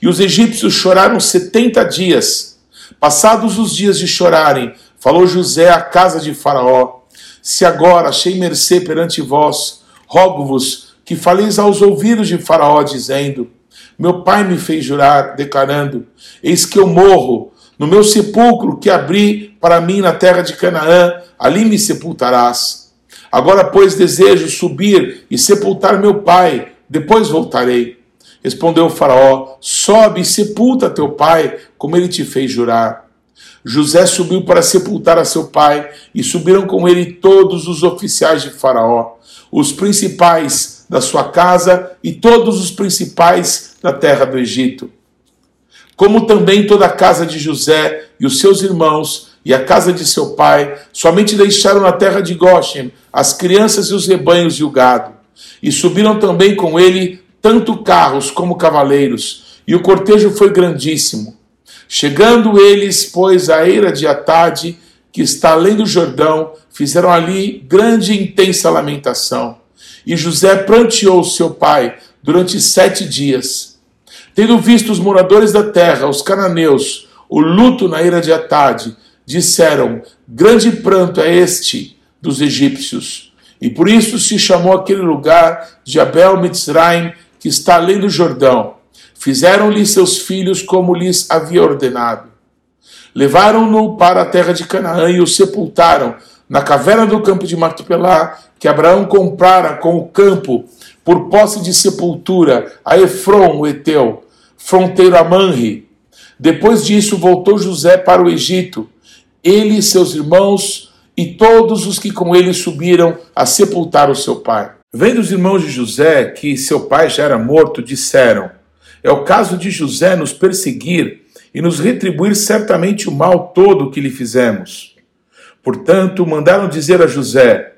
E 0.00 0.06
os 0.06 0.20
egípcios 0.20 0.74
choraram 0.74 1.18
setenta 1.18 1.82
dias. 1.82 2.60
Passados 3.00 3.58
os 3.58 3.74
dias 3.74 3.98
de 3.98 4.06
chorarem, 4.06 4.74
falou 4.96 5.26
José 5.26 5.70
à 5.70 5.80
casa 5.80 6.20
de 6.20 6.32
Faraó: 6.34 7.00
Se 7.42 7.64
agora 7.64 8.10
achei 8.10 8.38
mercê 8.38 8.80
perante 8.80 9.20
vós, 9.20 9.80
rogo-vos 10.06 10.94
que 11.04 11.16
faleis 11.16 11.58
aos 11.58 11.82
ouvidos 11.82 12.28
de 12.28 12.38
Faraó, 12.38 12.84
dizendo: 12.84 13.50
Meu 13.98 14.22
pai 14.22 14.44
me 14.44 14.56
fez 14.56 14.84
jurar, 14.84 15.34
declarando: 15.34 16.06
Eis 16.40 16.64
que 16.64 16.78
eu 16.78 16.86
morro, 16.86 17.52
no 17.76 17.88
meu 17.88 18.04
sepulcro 18.04 18.76
que 18.76 18.88
abri 18.88 19.53
para 19.64 19.80
mim 19.80 20.02
na 20.02 20.12
terra 20.12 20.42
de 20.42 20.56
Canaã, 20.56 21.22
ali 21.38 21.64
me 21.64 21.78
sepultarás. 21.78 22.92
Agora, 23.32 23.64
pois, 23.64 23.94
desejo 23.94 24.46
subir 24.46 25.24
e 25.30 25.38
sepultar 25.38 25.98
meu 25.98 26.16
pai, 26.16 26.72
depois 26.86 27.30
voltarei. 27.30 27.98
Respondeu 28.42 28.90
Faraó: 28.90 29.56
Sobe 29.62 30.20
e 30.20 30.24
sepulta 30.24 30.90
teu 30.90 31.12
pai, 31.12 31.56
como 31.78 31.96
ele 31.96 32.08
te 32.08 32.24
fez 32.24 32.52
jurar. 32.52 33.08
José 33.64 34.04
subiu 34.04 34.44
para 34.44 34.60
sepultar 34.60 35.16
a 35.16 35.24
seu 35.24 35.44
pai, 35.44 35.88
e 36.14 36.22
subiram 36.22 36.66
com 36.66 36.86
ele 36.86 37.14
todos 37.14 37.66
os 37.66 37.82
oficiais 37.82 38.42
de 38.42 38.50
Faraó, 38.50 39.14
os 39.50 39.72
principais 39.72 40.84
da 40.90 41.00
sua 41.00 41.30
casa 41.30 41.92
e 42.04 42.12
todos 42.12 42.60
os 42.60 42.70
principais 42.70 43.76
da 43.82 43.94
terra 43.94 44.26
do 44.26 44.36
Egito. 44.36 44.90
Como 45.96 46.26
também 46.26 46.66
toda 46.66 46.84
a 46.84 46.92
casa 46.92 47.24
de 47.24 47.38
José 47.38 48.08
e 48.20 48.26
os 48.26 48.40
seus 48.40 48.60
irmãos 48.60 49.32
e 49.44 49.52
a 49.52 49.62
casa 49.62 49.92
de 49.92 50.06
seu 50.06 50.30
pai, 50.30 50.74
somente 50.92 51.36
deixaram 51.36 51.80
na 51.80 51.92
terra 51.92 52.20
de 52.20 52.34
Goshen 52.34 52.92
as 53.12 53.32
crianças 53.32 53.88
e 53.88 53.94
os 53.94 54.06
rebanhos 54.06 54.54
e 54.54 54.64
o 54.64 54.70
gado. 54.70 55.12
E 55.62 55.70
subiram 55.70 56.18
também 56.18 56.56
com 56.56 56.80
ele 56.80 57.22
tanto 57.42 57.82
carros 57.82 58.30
como 58.30 58.56
cavaleiros, 58.56 59.60
e 59.68 59.74
o 59.74 59.82
cortejo 59.82 60.30
foi 60.30 60.50
grandíssimo. 60.50 61.36
Chegando 61.86 62.58
eles, 62.58 63.04
pois, 63.04 63.50
à 63.50 63.68
eira 63.68 63.92
de 63.92 64.06
Atade, 64.06 64.78
que 65.12 65.20
está 65.20 65.52
além 65.52 65.76
do 65.76 65.84
Jordão, 65.84 66.52
fizeram 66.72 67.10
ali 67.10 67.62
grande 67.68 68.12
e 68.12 68.22
intensa 68.22 68.70
lamentação. 68.70 69.58
E 70.06 70.16
José 70.16 70.56
pranteou 70.56 71.22
seu 71.22 71.50
pai 71.50 71.96
durante 72.22 72.60
sete 72.60 73.06
dias. 73.06 73.78
Tendo 74.34 74.58
visto 74.58 74.90
os 74.90 74.98
moradores 74.98 75.52
da 75.52 75.62
terra, 75.62 76.08
os 76.08 76.22
cananeus, 76.22 77.08
o 77.28 77.40
luto 77.40 77.88
na 77.88 78.02
ira 78.02 78.20
de 78.20 78.32
Atade, 78.32 78.96
disseram: 79.24 80.02
Grande 80.28 80.70
pranto 80.70 81.20
é 81.20 81.34
este 81.34 81.98
dos 82.20 82.40
egípcios. 82.40 83.32
E 83.60 83.70
por 83.70 83.88
isso 83.88 84.18
se 84.18 84.38
chamou 84.38 84.74
aquele 84.74 85.00
lugar 85.00 85.78
de 85.84 85.98
Abel 85.98 86.40
Mitzraim, 86.40 87.12
que 87.38 87.48
está 87.48 87.76
além 87.76 87.98
do 87.98 88.08
Jordão. 88.08 88.74
Fizeram-lhe 89.14 89.86
seus 89.86 90.18
filhos 90.18 90.60
como 90.60 90.94
lhes 90.94 91.30
havia 91.30 91.62
ordenado. 91.62 92.28
Levaram-no 93.14 93.96
para 93.96 94.22
a 94.22 94.26
terra 94.26 94.52
de 94.52 94.64
Canaã 94.64 95.08
e 95.08 95.20
o 95.20 95.26
sepultaram 95.26 96.16
na 96.48 96.62
caverna 96.62 97.06
do 97.06 97.22
campo 97.22 97.46
de 97.46 97.56
Mactupelá, 97.56 98.38
que 98.58 98.68
Abraão 98.68 99.04
comprara 99.04 99.74
com 99.74 99.96
o 99.96 100.08
campo 100.08 100.64
por 101.04 101.28
posse 101.28 101.62
de 101.62 101.72
sepultura 101.72 102.72
a 102.84 102.98
Efron, 102.98 103.58
o 103.58 103.66
Eteu, 103.66 104.24
fronteiro 104.56 105.16
a 105.16 105.24
Manri. 105.24 105.88
Depois 106.38 106.84
disso 106.84 107.16
voltou 107.16 107.58
José 107.58 107.96
para 107.96 108.22
o 108.22 108.28
Egito, 108.28 108.88
ele 109.44 109.82
seus 109.82 110.14
irmãos 110.14 110.94
e 111.16 111.34
todos 111.34 111.86
os 111.86 111.98
que 111.98 112.10
com 112.10 112.34
ele 112.34 112.54
subiram 112.54 113.18
a 113.36 113.44
sepultar 113.44 114.10
o 114.10 114.16
seu 114.16 114.36
pai. 114.36 114.72
Vendo 114.92 115.20
os 115.20 115.30
irmãos 115.30 115.62
de 115.62 115.70
José 115.70 116.30
que 116.30 116.56
seu 116.56 116.86
pai 116.86 117.10
já 117.10 117.24
era 117.24 117.38
morto, 117.38 117.82
disseram: 117.82 118.50
É 119.02 119.10
o 119.10 119.22
caso 119.22 119.58
de 119.58 119.70
José 119.70 120.16
nos 120.16 120.32
perseguir 120.32 121.22
e 121.54 121.60
nos 121.60 121.78
retribuir 121.78 122.34
certamente 122.34 123.08
o 123.08 123.12
mal 123.12 123.48
todo 123.48 123.90
que 123.90 124.00
lhe 124.00 124.10
fizemos. 124.10 124.96
Portanto, 125.62 126.26
mandaram 126.26 126.68
dizer 126.68 127.02
a 127.02 127.06
José: 127.06 127.74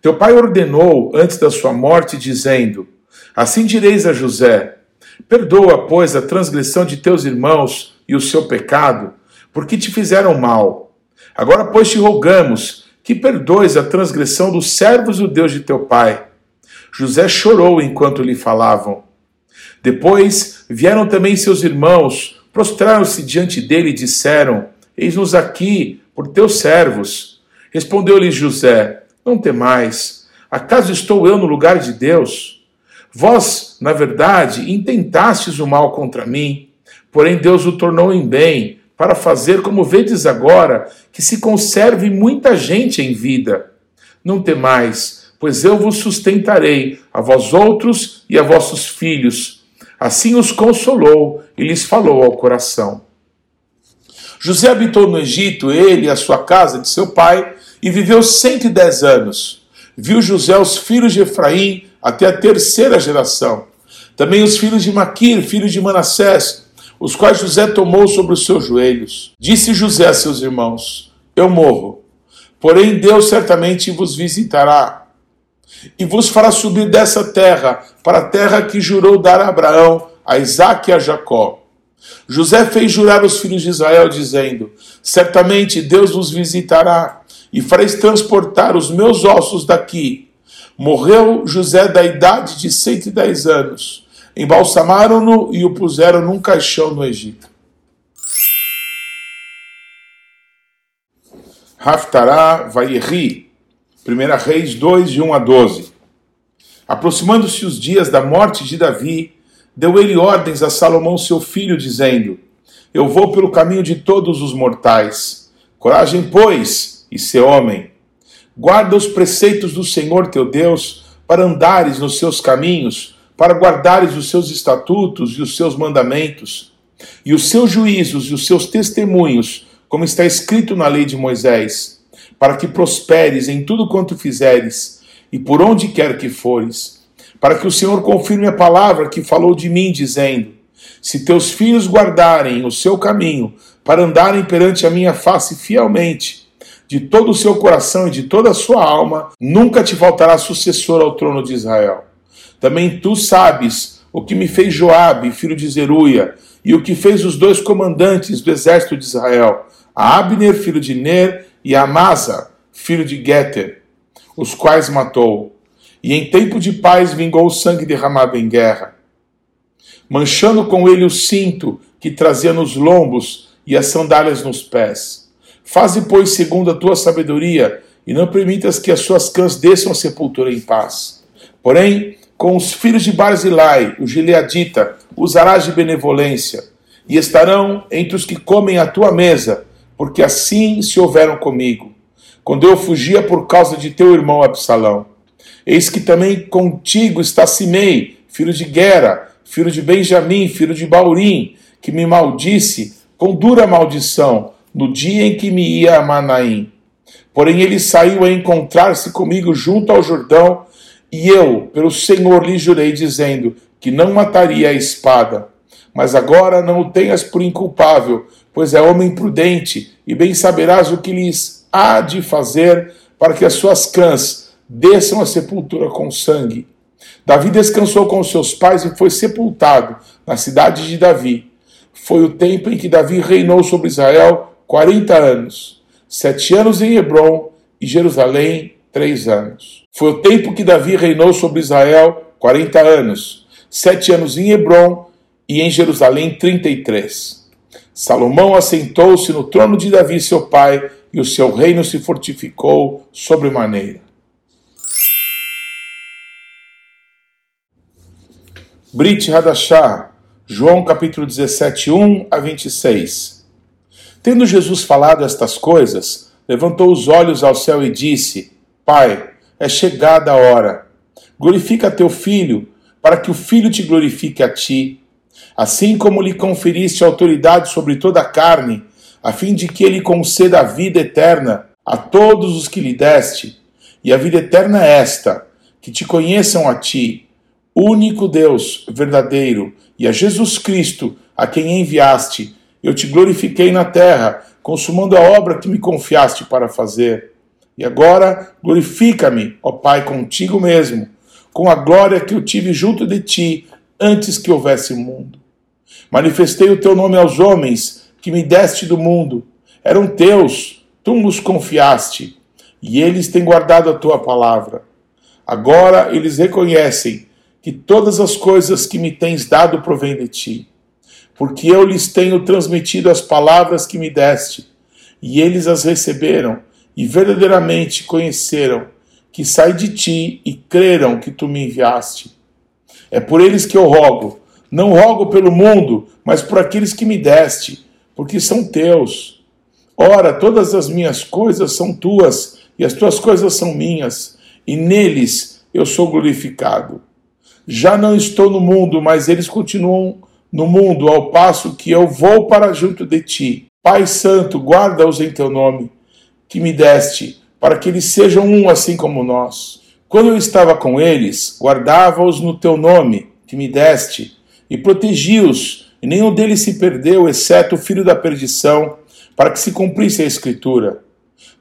Teu 0.00 0.14
pai 0.14 0.32
ordenou 0.32 1.12
antes 1.14 1.38
da 1.38 1.50
sua 1.50 1.72
morte, 1.72 2.16
dizendo: 2.16 2.88
Assim 3.34 3.66
direis 3.66 4.06
a 4.06 4.12
José: 4.12 4.76
Perdoa, 5.28 5.86
pois, 5.86 6.16
a 6.16 6.22
transgressão 6.22 6.84
de 6.84 6.96
teus 6.96 7.24
irmãos 7.24 7.94
e 8.08 8.14
o 8.14 8.20
seu 8.20 8.46
pecado, 8.46 9.12
porque 9.52 9.76
te 9.76 9.90
fizeram 9.90 10.38
mal. 10.38 10.89
Agora, 11.34 11.66
pois, 11.66 11.90
te 11.90 11.98
rogamos 11.98 12.84
que 13.02 13.14
perdoes 13.14 13.76
a 13.76 13.82
transgressão 13.82 14.52
dos 14.52 14.70
servos 14.70 15.18
do 15.18 15.28
Deus 15.28 15.52
de 15.52 15.60
teu 15.60 15.80
pai 15.80 16.30
José 16.92 17.28
chorou 17.28 17.80
enquanto 17.80 18.22
lhe 18.22 18.34
falavam. 18.34 19.04
Depois 19.82 20.64
vieram 20.68 21.06
também 21.06 21.36
seus 21.36 21.62
irmãos, 21.62 22.40
prostraram-se 22.52 23.22
diante 23.22 23.60
dele 23.60 23.90
e 23.90 23.94
disseram: 23.94 24.66
Eis-nos 24.96 25.34
aqui 25.34 26.02
por 26.14 26.28
teus 26.28 26.58
servos. 26.58 27.40
Respondeu-lhe 27.70 28.30
José: 28.30 29.04
Não 29.24 29.38
temais, 29.38 30.28
acaso 30.50 30.92
estou 30.92 31.26
eu 31.26 31.38
no 31.38 31.46
lugar 31.46 31.78
de 31.78 31.92
Deus? 31.92 32.64
Vós, 33.12 33.76
na 33.80 33.92
verdade, 33.92 34.70
intentastes 34.70 35.58
o 35.58 35.66
mal 35.66 35.92
contra 35.92 36.26
mim, 36.26 36.68
porém 37.10 37.38
Deus 37.38 37.66
o 37.66 37.76
tornou 37.76 38.12
em 38.12 38.26
bem, 38.26 38.79
para 39.00 39.14
fazer 39.14 39.62
como 39.62 39.82
vedes 39.82 40.26
agora, 40.26 40.90
que 41.10 41.22
se 41.22 41.38
conserve 41.38 42.10
muita 42.10 42.54
gente 42.54 43.00
em 43.00 43.14
vida. 43.14 43.72
Não 44.22 44.42
temais, 44.42 45.32
pois 45.38 45.64
eu 45.64 45.78
vos 45.78 45.96
sustentarei, 45.96 47.00
a 47.10 47.22
vós 47.22 47.54
outros 47.54 48.24
e 48.28 48.38
a 48.38 48.42
vossos 48.42 48.86
filhos. 48.86 49.64
Assim 49.98 50.34
os 50.34 50.52
consolou 50.52 51.42
e 51.56 51.64
lhes 51.64 51.82
falou 51.82 52.22
ao 52.22 52.32
coração. 52.32 53.00
José 54.38 54.68
habitou 54.68 55.08
no 55.08 55.18
Egito, 55.18 55.72
ele 55.72 56.04
e 56.04 56.10
a 56.10 56.14
sua 56.14 56.44
casa 56.44 56.78
de 56.78 56.86
seu 56.86 57.06
pai, 57.06 57.54
e 57.82 57.88
viveu 57.88 58.22
cento 58.22 58.66
e 58.66 58.68
dez 58.68 59.02
anos. 59.02 59.62
Viu 59.96 60.20
José 60.20 60.58
os 60.58 60.76
filhos 60.76 61.14
de 61.14 61.22
Efraim 61.22 61.86
até 62.02 62.26
a 62.26 62.36
terceira 62.36 63.00
geração. 63.00 63.64
Também 64.14 64.42
os 64.42 64.58
filhos 64.58 64.82
de 64.82 64.92
Maquir, 64.92 65.40
filhos 65.40 65.72
de 65.72 65.80
Manassés, 65.80 66.66
os 67.00 67.16
quais 67.16 67.38
José 67.38 67.66
tomou 67.66 68.06
sobre 68.06 68.34
os 68.34 68.44
seus 68.44 68.66
joelhos. 68.66 69.32
Disse 69.40 69.72
José 69.72 70.06
a 70.06 70.12
seus 70.12 70.42
irmãos: 70.42 71.10
Eu 71.34 71.48
morro, 71.48 72.04
porém 72.60 73.00
Deus 73.00 73.30
certamente 73.30 73.90
vos 73.90 74.14
visitará 74.14 75.06
e 75.98 76.04
vos 76.04 76.28
fará 76.28 76.50
subir 76.50 76.90
dessa 76.90 77.32
terra 77.32 77.82
para 78.04 78.18
a 78.18 78.28
terra 78.28 78.62
que 78.62 78.80
jurou 78.80 79.16
dar 79.16 79.40
a 79.40 79.48
Abraão, 79.48 80.08
a 80.26 80.36
Isaque 80.38 80.90
e 80.90 80.94
a 80.94 80.98
Jacó. 80.98 81.62
José 82.28 82.64
fez 82.66 82.92
jurar 82.92 83.24
os 83.24 83.40
filhos 83.40 83.62
de 83.62 83.70
Israel, 83.70 84.08
dizendo: 84.08 84.70
Certamente 85.02 85.80
Deus 85.80 86.12
vos 86.12 86.30
visitará 86.30 87.22
e 87.52 87.62
fareis 87.62 87.94
transportar 87.94 88.76
os 88.76 88.90
meus 88.90 89.24
ossos 89.24 89.64
daqui. 89.64 90.28
Morreu 90.76 91.46
José 91.46 91.88
da 91.88 92.02
idade 92.02 92.58
de 92.58 92.70
110 92.70 93.46
anos. 93.46 94.06
Embalsamaram-no 94.36 95.54
e 95.54 95.64
o 95.64 95.74
puseram 95.74 96.20
num 96.20 96.40
caixão 96.40 96.94
no 96.94 97.04
Egito. 97.04 97.48
Haftará 101.78 102.68
Vaierri, 102.68 103.50
1 104.06 104.44
Reis 104.44 104.74
2, 104.74 105.10
de 105.10 105.22
1 105.22 105.32
a 105.32 105.38
12. 105.38 105.92
Aproximando-se 106.86 107.64
os 107.64 107.80
dias 107.80 108.08
da 108.08 108.20
morte 108.20 108.64
de 108.64 108.76
Davi, 108.76 109.34
deu 109.76 109.98
ele 109.98 110.16
ordens 110.16 110.62
a 110.62 110.68
Salomão, 110.68 111.16
seu 111.16 111.40
filho, 111.40 111.76
dizendo: 111.76 112.38
Eu 112.92 113.08
vou 113.08 113.32
pelo 113.32 113.50
caminho 113.50 113.82
de 113.82 113.94
todos 113.94 114.42
os 114.42 114.52
mortais. 114.52 115.50
Coragem, 115.78 116.28
pois, 116.30 117.06
e 117.10 117.18
ser 117.18 117.40
homem. 117.40 117.90
Guarda 118.56 118.94
os 118.94 119.06
preceitos 119.06 119.72
do 119.72 119.82
Senhor 119.82 120.26
teu 120.26 120.50
Deus, 120.50 121.06
para 121.26 121.44
andares 121.44 121.98
nos 121.98 122.18
seus 122.18 122.40
caminhos, 122.40 123.16
para 123.40 123.54
guardares 123.54 124.14
os 124.18 124.28
seus 124.28 124.50
estatutos 124.50 125.38
e 125.38 125.40
os 125.40 125.56
seus 125.56 125.74
mandamentos, 125.74 126.74
e 127.24 127.32
os 127.32 127.48
seus 127.48 127.70
juízos 127.70 128.26
e 128.26 128.34
os 128.34 128.46
seus 128.46 128.66
testemunhos, 128.66 129.66
como 129.88 130.04
está 130.04 130.26
escrito 130.26 130.76
na 130.76 130.86
lei 130.86 131.06
de 131.06 131.16
Moisés 131.16 132.00
para 132.38 132.56
que 132.56 132.68
prosperes 132.68 133.48
em 133.48 133.64
tudo 133.64 133.88
quanto 133.88 134.16
fizeres 134.16 135.00
e 135.30 135.38
por 135.38 135.62
onde 135.62 135.88
quer 135.88 136.18
que 136.18 136.28
fores, 136.28 137.02
para 137.40 137.58
que 137.58 137.66
o 137.66 137.70
Senhor 137.70 138.02
confirme 138.02 138.46
a 138.46 138.52
palavra 138.52 139.08
que 139.08 139.22
falou 139.22 139.54
de 139.54 139.70
mim, 139.70 139.90
dizendo: 139.90 140.52
Se 141.00 141.24
teus 141.24 141.50
filhos 141.50 141.86
guardarem 141.86 142.66
o 142.66 142.70
seu 142.70 142.98
caminho, 142.98 143.54
para 143.82 144.02
andarem 144.02 144.44
perante 144.44 144.86
a 144.86 144.90
minha 144.90 145.14
face 145.14 145.56
fielmente, 145.56 146.46
de 146.86 147.00
todo 147.00 147.30
o 147.30 147.34
seu 147.34 147.56
coração 147.56 148.08
e 148.08 148.10
de 148.10 148.24
toda 148.24 148.50
a 148.50 148.54
sua 148.54 148.84
alma, 148.84 149.30
nunca 149.40 149.82
te 149.82 149.94
faltará 149.96 150.36
sucessor 150.36 151.00
ao 151.00 151.14
trono 151.14 151.42
de 151.42 151.54
Israel. 151.54 152.09
Também 152.60 153.00
tu 153.00 153.16
sabes 153.16 154.02
o 154.12 154.22
que 154.22 154.34
me 154.34 154.46
fez 154.46 154.72
Joabe, 154.72 155.32
filho 155.32 155.56
de 155.56 155.68
Zeruia, 155.68 156.34
e 156.64 156.74
o 156.74 156.82
que 156.82 156.94
fez 156.94 157.24
os 157.24 157.36
dois 157.36 157.60
comandantes 157.60 158.40
do 158.40 158.50
exército 158.50 158.96
de 158.96 159.04
Israel, 159.04 159.66
a 159.94 160.18
Abner, 160.18 160.54
filho 160.54 160.80
de 160.80 160.94
Ner, 160.94 161.46
e 161.64 161.74
a 161.74 161.82
Amasa, 161.82 162.50
filho 162.72 163.04
de 163.04 163.22
Geter, 163.24 163.82
os 164.36 164.54
quais 164.54 164.88
matou. 164.88 165.56
E 166.02 166.14
em 166.14 166.30
tempo 166.30 166.58
de 166.58 166.72
paz 166.72 167.12
vingou 167.12 167.46
o 167.46 167.50
sangue 167.50 167.86
derramado 167.86 168.36
em 168.36 168.48
guerra, 168.48 168.96
manchando 170.08 170.64
com 170.66 170.88
ele 170.88 171.04
o 171.04 171.10
cinto 171.10 171.80
que 171.98 172.10
trazia 172.10 172.52
nos 172.52 172.74
lombos 172.74 173.50
e 173.66 173.76
as 173.76 173.86
sandálias 173.86 174.42
nos 174.42 174.62
pés. 174.62 175.30
Faze, 175.62 176.02
pois, 176.02 176.30
segundo 176.30 176.70
a 176.70 176.74
tua 176.74 176.96
sabedoria, 176.96 177.82
e 178.06 178.12
não 178.12 178.26
permitas 178.26 178.78
que 178.78 178.90
as 178.90 179.00
suas 179.00 179.28
cãs 179.28 179.56
desçam 179.56 179.92
a 179.92 179.94
sepultura 179.94 180.52
em 180.52 180.60
paz. 180.60 181.22
Porém, 181.62 182.16
com 182.40 182.56
os 182.56 182.72
filhos 182.72 183.02
de 183.02 183.12
Barzilai, 183.12 183.94
o 183.98 184.06
Gileadita, 184.06 184.96
usarás 185.14 185.64
de 185.64 185.72
benevolência, 185.72 186.64
e 187.06 187.18
estarão 187.18 187.84
entre 187.90 188.16
os 188.16 188.24
que 188.24 188.34
comem 188.34 188.78
a 188.78 188.86
tua 188.86 189.12
mesa, 189.12 189.66
porque 189.94 190.22
assim 190.22 190.80
se 190.80 190.98
houveram 190.98 191.36
comigo, 191.36 191.92
quando 192.42 192.66
eu 192.66 192.78
fugia 192.78 193.22
por 193.22 193.46
causa 193.46 193.76
de 193.76 193.90
teu 193.90 194.14
irmão 194.14 194.42
Absalão. 194.42 195.04
Eis 195.66 195.90
que 195.90 196.00
também 196.00 196.40
contigo 196.46 197.20
está 197.20 197.46
Simei, 197.46 198.20
filho 198.26 198.54
de 198.54 198.64
Gera, 198.72 199.32
filho 199.44 199.70
de 199.70 199.82
Benjamim, 199.82 200.48
filho 200.48 200.72
de 200.72 200.86
Baurim, 200.86 201.56
que 201.78 201.92
me 201.92 202.06
maldisse 202.06 203.00
com 203.18 203.34
dura 203.34 203.66
maldição 203.66 204.52
no 204.74 204.90
dia 204.90 205.26
em 205.26 205.36
que 205.36 205.50
me 205.50 205.82
ia 205.82 205.98
a 205.98 206.02
Manaim. 206.02 206.72
Porém 207.34 207.60
ele 207.60 207.78
saiu 207.78 208.24
a 208.24 208.32
encontrar-se 208.32 209.12
comigo 209.12 209.54
junto 209.54 209.92
ao 209.92 210.02
Jordão, 210.02 210.70
e 211.12 211.28
eu, 211.28 211.70
pelo 211.72 211.90
Senhor, 211.90 212.44
lhe 212.44 212.58
jurei, 212.58 212.92
dizendo 212.92 213.56
que 213.80 213.90
não 213.90 214.12
mataria 214.12 214.68
a 214.68 214.72
espada. 214.72 215.48
Mas 215.92 216.14
agora 216.14 216.62
não 216.62 216.80
o 216.80 216.90
tenhas 216.90 217.22
por 217.22 217.42
inculpável, 217.42 218.26
pois 218.52 218.74
é 218.74 218.80
homem 218.80 219.14
prudente, 219.14 219.94
e 220.06 220.14
bem 220.14 220.34
saberás 220.34 220.92
o 220.92 220.98
que 220.98 221.12
lhes 221.12 221.66
há 221.72 222.00
de 222.00 222.22
fazer 222.22 222.92
para 223.18 223.34
que 223.34 223.44
as 223.44 223.54
suas 223.54 223.86
cãs 223.86 224.52
desçam 224.68 225.20
a 225.20 225.26
sepultura 225.26 225.88
com 225.88 226.10
sangue. 226.10 226.66
Davi 227.24 227.50
descansou 227.50 228.06
com 228.06 228.22
seus 228.22 228.54
pais 228.54 228.84
e 228.84 228.96
foi 228.96 229.10
sepultado 229.10 229.96
na 230.26 230.36
cidade 230.36 230.86
de 230.88 230.96
Davi. 230.96 231.50
Foi 231.92 232.24
o 232.24 232.30
tempo 232.30 232.70
em 232.70 232.78
que 232.78 232.88
Davi 232.88 233.20
reinou 233.20 233.62
sobre 233.62 233.88
Israel 233.88 234.54
quarenta 234.66 235.16
anos, 235.16 235.82
sete 236.08 236.54
anos 236.54 236.80
em 236.80 236.96
Hebron 236.96 237.50
e 237.80 237.86
Jerusalém, 237.86 238.74
três 238.92 239.28
anos. 239.28 239.84
Foi 239.92 240.10
o 240.10 240.18
tempo 240.18 240.54
que 240.54 240.64
Davi 240.64 240.96
reinou 240.96 241.32
sobre 241.32 241.60
Israel 241.60 242.34
quarenta 242.38 242.80
anos, 242.80 243.46
sete 243.68 244.12
anos 244.12 244.38
em 244.38 244.50
Hebron 244.50 245.10
e 245.48 245.60
em 245.60 245.70
Jerusalém, 245.70 246.34
trinta 246.36 246.68
e 246.68 246.82
três. 246.82 247.48
Salomão 247.92 248.54
assentou-se 248.54 249.32
no 249.32 249.44
trono 249.44 249.76
de 249.76 249.90
Davi, 249.90 250.20
seu 250.20 250.46
pai, 250.46 250.90
e 251.12 251.20
o 251.20 251.24
seu 251.24 251.52
reino 251.52 251.84
se 251.84 251.98
fortificou 251.98 253.06
sobremaneira. 253.12 254.00
Brit 258.92 259.30
Hadashah, 259.30 260.10
João 260.46 260.84
capítulo 260.84 261.26
17, 261.26 261.90
1 261.90 262.26
a 262.30 262.38
26. 262.38 263.46
Tendo 264.22 264.46
Jesus 264.46 264.82
falado 264.82 265.24
estas 265.24 265.56
coisas, 265.56 266.32
levantou 266.48 266.90
os 266.90 267.06
olhos 267.06 267.44
ao 267.44 267.54
céu 267.54 267.82
e 267.84 267.90
disse: 267.90 268.52
Pai, 268.84 269.30
é 269.58 269.68
chegada 269.68 270.32
a 270.32 270.36
hora. 270.36 270.86
Glorifica 271.38 271.90
teu 271.90 272.08
filho, 272.08 272.68
para 273.02 273.16
que 273.16 273.30
o 273.30 273.34
filho 273.34 273.70
te 273.70 273.82
glorifique 273.82 274.42
a 274.42 274.52
ti. 274.52 275.00
Assim 275.56 275.96
como 275.96 276.22
lhe 276.22 276.34
conferiste 276.34 277.04
autoridade 277.04 277.70
sobre 277.70 277.96
toda 277.96 278.20
a 278.20 278.24
carne, 278.24 278.84
a 279.22 279.32
fim 279.32 279.54
de 279.54 279.68
que 279.68 279.84
ele 279.84 280.00
conceda 280.00 280.60
a 280.60 280.64
vida 280.64 281.00
eterna 281.00 281.66
a 281.84 281.96
todos 281.96 282.56
os 282.56 282.68
que 282.68 282.80
lhe 282.80 282.94
deste. 282.94 283.60
E 284.02 284.12
a 284.12 284.16
vida 284.16 284.38
eterna 284.38 284.84
é 284.84 284.98
esta: 284.98 285.46
que 285.80 285.90
te 285.90 286.04
conheçam 286.04 286.68
a 286.68 286.74
ti, 286.74 287.28
único 287.74 288.28
Deus 288.28 288.86
verdadeiro, 288.90 289.74
e 289.98 290.06
a 290.06 290.12
Jesus 290.12 290.58
Cristo, 290.58 291.16
a 291.36 291.46
quem 291.46 291.80
enviaste. 291.80 292.54
Eu 292.82 292.94
te 292.94 293.06
glorifiquei 293.06 293.70
na 293.70 293.84
terra, 293.84 294.42
consumando 294.62 295.16
a 295.16 295.20
obra 295.20 295.58
que 295.58 295.68
me 295.68 295.78
confiaste 295.78 296.44
para 296.44 296.68
fazer. 296.68 297.32
E 297.80 297.84
agora 297.86 298.52
glorifica-me, 298.62 299.56
ó 299.62 299.72
Pai, 299.72 300.04
contigo 300.04 300.60
mesmo, 300.60 301.08
com 301.50 301.66
a 301.66 301.74
glória 301.74 302.20
que 302.20 302.34
eu 302.34 302.44
tive 302.44 302.74
junto 302.74 303.06
de 303.06 303.20
ti 303.20 303.68
antes 303.98 304.36
que 304.36 304.52
houvesse 304.52 304.92
mundo. 304.92 305.38
Manifestei 306.10 306.68
o 306.68 306.78
teu 306.78 306.94
nome 306.94 307.16
aos 307.16 307.40
homens 307.40 308.12
que 308.20 308.30
me 308.30 308.42
deste 308.42 308.84
do 308.84 308.98
mundo. 308.98 309.46
Eram 309.82 310.06
teus, 310.06 310.86
tu 311.02 311.14
nos 311.14 311.40
confiaste, 311.40 312.38
e 312.82 313.00
eles 313.00 313.28
têm 313.28 313.46
guardado 313.46 313.88
a 313.88 313.94
tua 313.94 314.18
palavra. 314.18 314.82
Agora 315.46 316.14
eles 316.14 316.36
reconhecem 316.36 317.28
que 317.62 317.72
todas 317.72 318.20
as 318.20 318.36
coisas 318.36 318.84
que 318.84 318.98
me 318.98 319.10
tens 319.10 319.46
dado 319.46 319.80
provêm 319.80 320.18
de 320.18 320.28
ti, 320.28 320.68
porque 321.34 321.68
eu 321.68 321.82
lhes 321.82 322.12
tenho 322.12 322.44
transmitido 322.44 323.08
as 323.08 323.22
palavras 323.22 323.86
que 323.86 323.96
me 323.96 324.10
deste, 324.10 324.68
e 325.22 325.40
eles 325.40 325.66
as 325.66 325.84
receberam, 325.84 326.68
e 327.00 327.06
verdadeiramente 327.06 328.04
conheceram 328.04 328.88
que 329.32 329.42
sai 329.42 329.72
de 329.72 329.88
ti 329.94 330.42
e 330.44 330.52
creram 330.52 331.18
que 331.18 331.30
tu 331.30 331.48
me 331.48 331.64
enviaste. 331.64 332.36
É 333.10 333.18
por 333.18 333.40
eles 333.40 333.64
que 333.64 333.74
eu 333.74 333.88
rogo, 333.88 334.38
não 334.70 334.92
rogo 334.92 335.28
pelo 335.28 335.50
mundo, 335.50 336.08
mas 336.22 336.42
por 336.42 336.58
aqueles 336.58 336.92
que 336.92 337.06
me 337.06 337.16
deste, 337.16 337.86
porque 338.14 338.38
são 338.38 338.70
teus. 338.70 339.42
Ora, 339.96 340.34
todas 340.34 340.74
as 340.74 340.90
minhas 340.90 341.24
coisas 341.24 341.72
são 341.72 341.94
tuas, 341.94 342.58
e 342.78 342.84
as 342.84 342.92
tuas 342.92 343.18
coisas 343.18 343.54
são 343.54 343.74
minhas, 343.74 344.36
e 344.66 344.76
neles 344.76 345.64
eu 345.72 345.86
sou 345.86 346.10
glorificado. 346.10 347.00
Já 347.66 347.96
não 347.96 348.14
estou 348.14 348.50
no 348.50 348.60
mundo, 348.60 349.00
mas 349.00 349.26
eles 349.26 349.48
continuam 349.48 350.18
no 350.52 350.66
mundo, 350.66 351.08
ao 351.08 351.30
passo 351.30 351.76
que 351.76 351.90
eu 351.90 352.06
vou 352.06 352.46
para 352.46 352.74
junto 352.74 353.06
de 353.06 353.22
ti. 353.22 353.66
Pai 353.82 354.06
Santo, 354.06 354.58
guarda-os 354.58 355.18
em 355.18 355.30
teu 355.30 355.48
nome, 355.48 355.90
que 356.50 356.58
me 356.58 356.72
deste, 356.72 357.40
para 357.60 357.78
que 357.78 357.88
eles 357.88 358.06
sejam 358.06 358.44
um 358.44 358.68
assim 358.68 358.96
como 358.96 359.22
nós. 359.22 359.80
Quando 360.08 360.30
eu 360.30 360.36
estava 360.36 360.74
com 360.74 361.00
eles, 361.00 361.56
guardava-os 361.62 362.40
no 362.40 362.58
teu 362.58 362.76
nome, 362.76 363.28
que 363.46 363.54
me 363.54 363.68
deste, 363.68 364.36
e 364.68 364.76
protegi-os, 364.76 365.92
e 366.02 366.08
nenhum 366.08 366.34
deles 366.34 366.60
se 366.60 366.80
perdeu, 366.80 367.28
exceto 367.28 367.76
o 367.76 367.78
filho 367.78 368.04
da 368.04 368.16
perdição, 368.16 368.96
para 369.36 369.52
que 369.52 369.60
se 369.60 369.70
cumprisse 369.70 370.22
a 370.22 370.26
Escritura. 370.26 371.04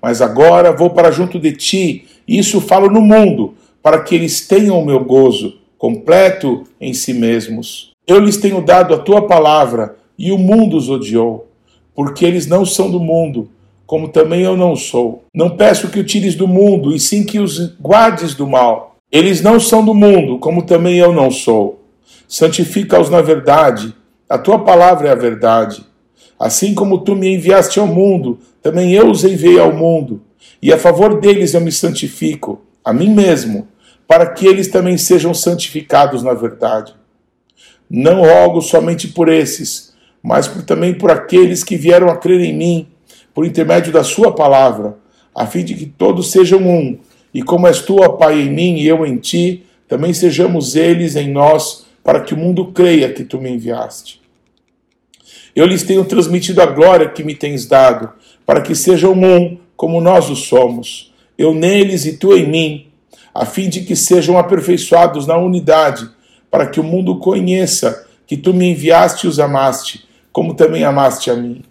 Mas 0.01 0.23
agora 0.23 0.75
vou 0.75 0.89
para 0.89 1.11
junto 1.11 1.39
de 1.39 1.51
ti, 1.51 2.07
e 2.27 2.39
isso 2.39 2.59
falo 2.59 2.89
no 2.89 2.99
mundo, 2.99 3.53
para 3.83 4.01
que 4.01 4.15
eles 4.15 4.47
tenham 4.47 4.79
o 4.79 4.85
meu 4.85 5.03
gozo 5.03 5.59
completo 5.77 6.63
em 6.81 6.95
si 6.95 7.13
mesmos. 7.13 7.93
Eu 8.07 8.19
lhes 8.19 8.37
tenho 8.37 8.59
dado 8.59 8.95
a 8.95 8.97
tua 8.97 9.27
palavra 9.27 9.97
e 10.17 10.31
o 10.31 10.37
mundo 10.37 10.75
os 10.75 10.89
odiou, 10.89 11.47
porque 11.93 12.25
eles 12.25 12.47
não 12.47 12.65
são 12.65 12.89
do 12.89 12.99
mundo, 12.99 13.49
como 13.89 14.07
também 14.07 14.41
eu 14.41 14.55
não 14.55 14.75
sou. 14.75 15.23
Não 15.33 15.57
peço 15.57 15.89
que 15.89 15.99
o 15.99 16.03
tires 16.03 16.35
do 16.35 16.47
mundo, 16.47 16.95
e 16.95 16.99
sim 16.99 17.23
que 17.23 17.39
os 17.39 17.75
guardes 17.81 18.35
do 18.35 18.45
mal. 18.45 18.97
Eles 19.11 19.41
não 19.41 19.59
são 19.59 19.83
do 19.83 19.95
mundo, 19.95 20.37
como 20.37 20.61
também 20.61 20.99
eu 20.99 21.11
não 21.11 21.31
sou. 21.31 21.83
Santifica-os 22.27 23.09
na 23.09 23.19
verdade, 23.19 23.95
a 24.29 24.37
tua 24.37 24.59
palavra 24.59 25.07
é 25.07 25.11
a 25.11 25.15
verdade. 25.15 25.83
Assim 26.39 26.75
como 26.75 26.99
tu 26.99 27.15
me 27.15 27.33
enviaste 27.33 27.79
ao 27.79 27.87
mundo, 27.87 28.37
também 28.61 28.93
eu 28.93 29.09
os 29.09 29.23
enviei 29.23 29.57
ao 29.59 29.73
mundo, 29.73 30.21
e 30.61 30.71
a 30.71 30.77
favor 30.77 31.19
deles 31.19 31.55
eu 31.55 31.61
me 31.61 31.71
santifico, 31.71 32.61
a 32.85 32.93
mim 32.93 33.09
mesmo 33.09 33.67
para 34.07 34.27
que 34.27 34.45
eles 34.45 34.67
também 34.67 34.99
sejam 34.99 35.33
santificados 35.33 36.21
na 36.21 36.35
verdade. 36.35 36.93
Não 37.89 38.21
rogo 38.21 38.61
somente 38.61 39.07
por 39.07 39.29
esses, 39.29 39.95
mas 40.21 40.47
por, 40.47 40.61
também 40.61 40.93
por 40.93 41.09
aqueles 41.09 41.63
que 41.63 41.75
vieram 41.75 42.07
a 42.07 42.17
crer 42.17 42.41
em 42.41 42.55
mim, 42.55 42.87
por 43.39 43.45
intermédio 43.45 43.93
da 43.93 44.03
Sua 44.03 44.33
palavra, 44.33 44.97
a 45.33 45.45
fim 45.45 45.63
de 45.63 45.73
que 45.73 45.85
todos 45.85 46.29
sejam 46.29 46.59
um, 46.59 46.97
e 47.33 47.41
como 47.41 47.67
és 47.67 47.79
tu, 47.79 47.95
ó 48.01 48.09
Pai, 48.09 48.41
em 48.41 48.51
mim 48.51 48.75
e 48.75 48.85
eu 48.85 49.05
em 49.05 49.15
ti, 49.15 49.63
também 49.87 50.13
sejamos 50.13 50.75
eles 50.75 51.15
em 51.15 51.31
nós, 51.31 51.85
para 52.03 52.19
que 52.19 52.33
o 52.33 52.37
mundo 52.37 52.73
creia 52.73 53.13
que 53.13 53.23
tu 53.23 53.39
me 53.39 53.49
enviaste. 53.49 54.19
Eu 55.55 55.65
lhes 55.65 55.83
tenho 55.83 56.03
transmitido 56.03 56.61
a 56.61 56.65
glória 56.65 57.07
que 57.07 57.23
me 57.23 57.33
tens 57.33 57.65
dado, 57.65 58.11
para 58.45 58.59
que 58.59 58.75
sejam 58.75 59.13
um, 59.13 59.57
como 59.73 60.01
nós 60.01 60.29
o 60.29 60.35
somos, 60.35 61.13
eu 61.37 61.55
neles 61.55 62.05
e 62.05 62.17
tu 62.17 62.35
em 62.35 62.45
mim 62.45 62.87
a 63.33 63.45
fim 63.45 63.69
de 63.69 63.85
que 63.85 63.95
sejam 63.95 64.37
aperfeiçoados 64.37 65.25
na 65.25 65.37
unidade, 65.37 66.09
para 66.51 66.67
que 66.67 66.81
o 66.81 66.83
mundo 66.83 67.19
conheça 67.19 68.05
que 68.27 68.35
tu 68.35 68.53
me 68.53 68.69
enviaste 68.69 69.27
e 69.27 69.29
os 69.29 69.39
amaste, 69.39 70.05
como 70.29 70.55
também 70.55 70.83
amaste 70.83 71.31
a 71.31 71.37
mim. 71.37 71.63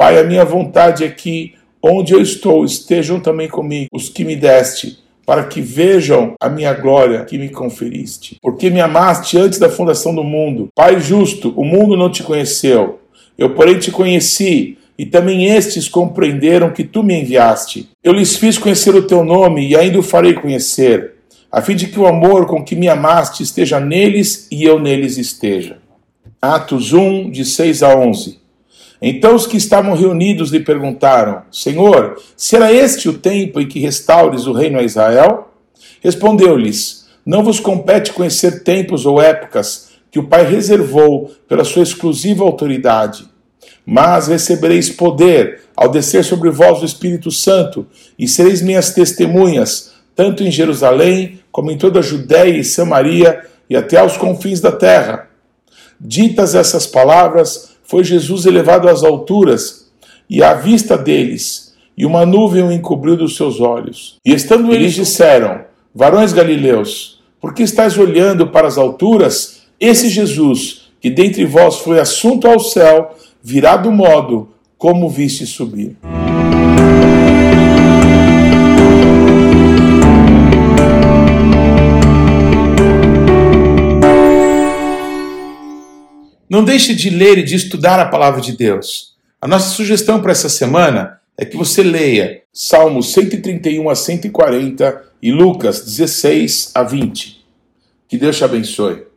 Pai, 0.00 0.18
a 0.18 0.24
minha 0.24 0.46
vontade 0.46 1.04
é 1.04 1.10
que 1.10 1.52
onde 1.82 2.14
eu 2.14 2.22
estou, 2.22 2.64
estejam 2.64 3.20
também 3.20 3.50
comigo 3.50 3.90
os 3.92 4.08
que 4.08 4.24
me 4.24 4.34
deste, 4.34 4.98
para 5.26 5.44
que 5.44 5.60
vejam 5.60 6.32
a 6.40 6.48
minha 6.48 6.72
glória 6.72 7.22
que 7.26 7.36
me 7.36 7.50
conferiste. 7.50 8.38
Porque 8.40 8.70
me 8.70 8.80
amaste 8.80 9.36
antes 9.36 9.58
da 9.58 9.68
fundação 9.68 10.14
do 10.14 10.24
mundo. 10.24 10.68
Pai 10.74 10.98
justo, 10.98 11.52
o 11.54 11.66
mundo 11.66 11.98
não 11.98 12.10
te 12.10 12.22
conheceu. 12.22 13.00
Eu, 13.36 13.50
porém, 13.50 13.78
te 13.78 13.90
conheci, 13.90 14.78
e 14.98 15.04
também 15.04 15.44
estes 15.44 15.86
compreenderam 15.86 16.70
que 16.70 16.82
tu 16.82 17.02
me 17.02 17.20
enviaste. 17.20 17.90
Eu 18.02 18.14
lhes 18.14 18.38
fiz 18.38 18.56
conhecer 18.56 18.94
o 18.94 19.06
teu 19.06 19.22
nome, 19.22 19.68
e 19.68 19.76
ainda 19.76 19.98
o 19.98 20.02
farei 20.02 20.32
conhecer, 20.32 21.16
a 21.52 21.60
fim 21.60 21.76
de 21.76 21.88
que 21.88 22.00
o 22.00 22.06
amor 22.06 22.46
com 22.46 22.64
que 22.64 22.74
me 22.74 22.88
amaste 22.88 23.42
esteja 23.42 23.78
neles 23.78 24.48
e 24.50 24.64
eu 24.64 24.78
neles 24.78 25.18
esteja. 25.18 25.76
Atos 26.40 26.94
1, 26.94 27.30
de 27.30 27.44
6 27.44 27.82
a 27.82 27.94
11. 27.94 28.39
Então 29.00 29.34
os 29.34 29.46
que 29.46 29.56
estavam 29.56 29.94
reunidos 29.94 30.50
lhe 30.50 30.60
perguntaram: 30.60 31.42
Senhor, 31.50 32.20
será 32.36 32.72
este 32.72 33.08
o 33.08 33.18
tempo 33.18 33.60
em 33.60 33.66
que 33.66 33.80
restaures 33.80 34.46
o 34.46 34.52
reino 34.52 34.78
a 34.78 34.82
Israel? 34.82 35.50
Respondeu-lhes: 36.02 37.06
Não 37.24 37.42
vos 37.42 37.60
compete 37.60 38.12
conhecer 38.12 38.62
tempos 38.62 39.06
ou 39.06 39.20
épocas 39.20 39.90
que 40.10 40.18
o 40.18 40.26
Pai 40.26 40.44
reservou 40.44 41.30
pela 41.48 41.64
sua 41.64 41.82
exclusiva 41.82 42.44
autoridade. 42.44 43.28
Mas 43.86 44.28
recebereis 44.28 44.90
poder 44.90 45.62
ao 45.76 45.88
descer 45.88 46.24
sobre 46.24 46.50
vós 46.50 46.82
o 46.82 46.84
Espírito 46.84 47.30
Santo, 47.30 47.86
e 48.18 48.28
sereis 48.28 48.60
minhas 48.60 48.92
testemunhas, 48.92 49.92
tanto 50.14 50.42
em 50.42 50.50
Jerusalém, 50.50 51.40
como 51.50 51.70
em 51.70 51.78
toda 51.78 52.00
a 52.00 52.02
Judéia 52.02 52.58
e 52.58 52.64
Samaria, 52.64 53.46
e 53.68 53.76
até 53.76 53.98
aos 53.98 54.16
confins 54.16 54.60
da 54.60 54.72
terra. 54.72 55.28
Ditas 55.98 56.54
essas 56.54 56.86
palavras, 56.86 57.69
foi 57.90 58.04
Jesus 58.04 58.46
elevado 58.46 58.88
às 58.88 59.02
alturas 59.02 59.90
e 60.28 60.44
à 60.44 60.54
vista 60.54 60.96
deles, 60.96 61.74
e 61.98 62.06
uma 62.06 62.24
nuvem 62.24 62.62
o 62.62 62.70
encobriu 62.70 63.16
dos 63.16 63.34
seus 63.34 63.60
olhos. 63.60 64.16
E 64.24 64.32
estando 64.32 64.72
eles 64.72 64.94
disseram: 64.94 65.62
Varões 65.92 66.32
galileus, 66.32 67.20
por 67.40 67.52
que 67.52 67.64
estáis 67.64 67.98
olhando 67.98 68.46
para 68.46 68.68
as 68.68 68.78
alturas? 68.78 69.62
Esse 69.80 70.08
Jesus, 70.08 70.82
que 71.00 71.10
dentre 71.10 71.44
vós 71.44 71.78
foi 71.78 71.98
assunto 71.98 72.46
ao 72.46 72.60
céu, 72.60 73.16
virá 73.42 73.76
do 73.76 73.90
modo 73.90 74.50
como 74.78 75.08
viste 75.08 75.44
subir. 75.44 75.96
Não 86.50 86.64
deixe 86.64 86.96
de 86.96 87.10
ler 87.10 87.38
e 87.38 87.44
de 87.44 87.54
estudar 87.54 88.00
a 88.00 88.08
palavra 88.08 88.40
de 88.40 88.56
Deus. 88.56 89.14
A 89.40 89.46
nossa 89.46 89.70
sugestão 89.70 90.20
para 90.20 90.32
essa 90.32 90.48
semana 90.48 91.20
é 91.38 91.44
que 91.44 91.56
você 91.56 91.80
leia 91.80 92.42
Salmos 92.52 93.12
131 93.12 93.88
a 93.88 93.94
140 93.94 95.04
e 95.22 95.30
Lucas 95.30 95.84
16 95.84 96.72
a 96.74 96.82
20. 96.82 97.46
Que 98.08 98.18
Deus 98.18 98.36
te 98.36 98.42
abençoe. 98.42 99.09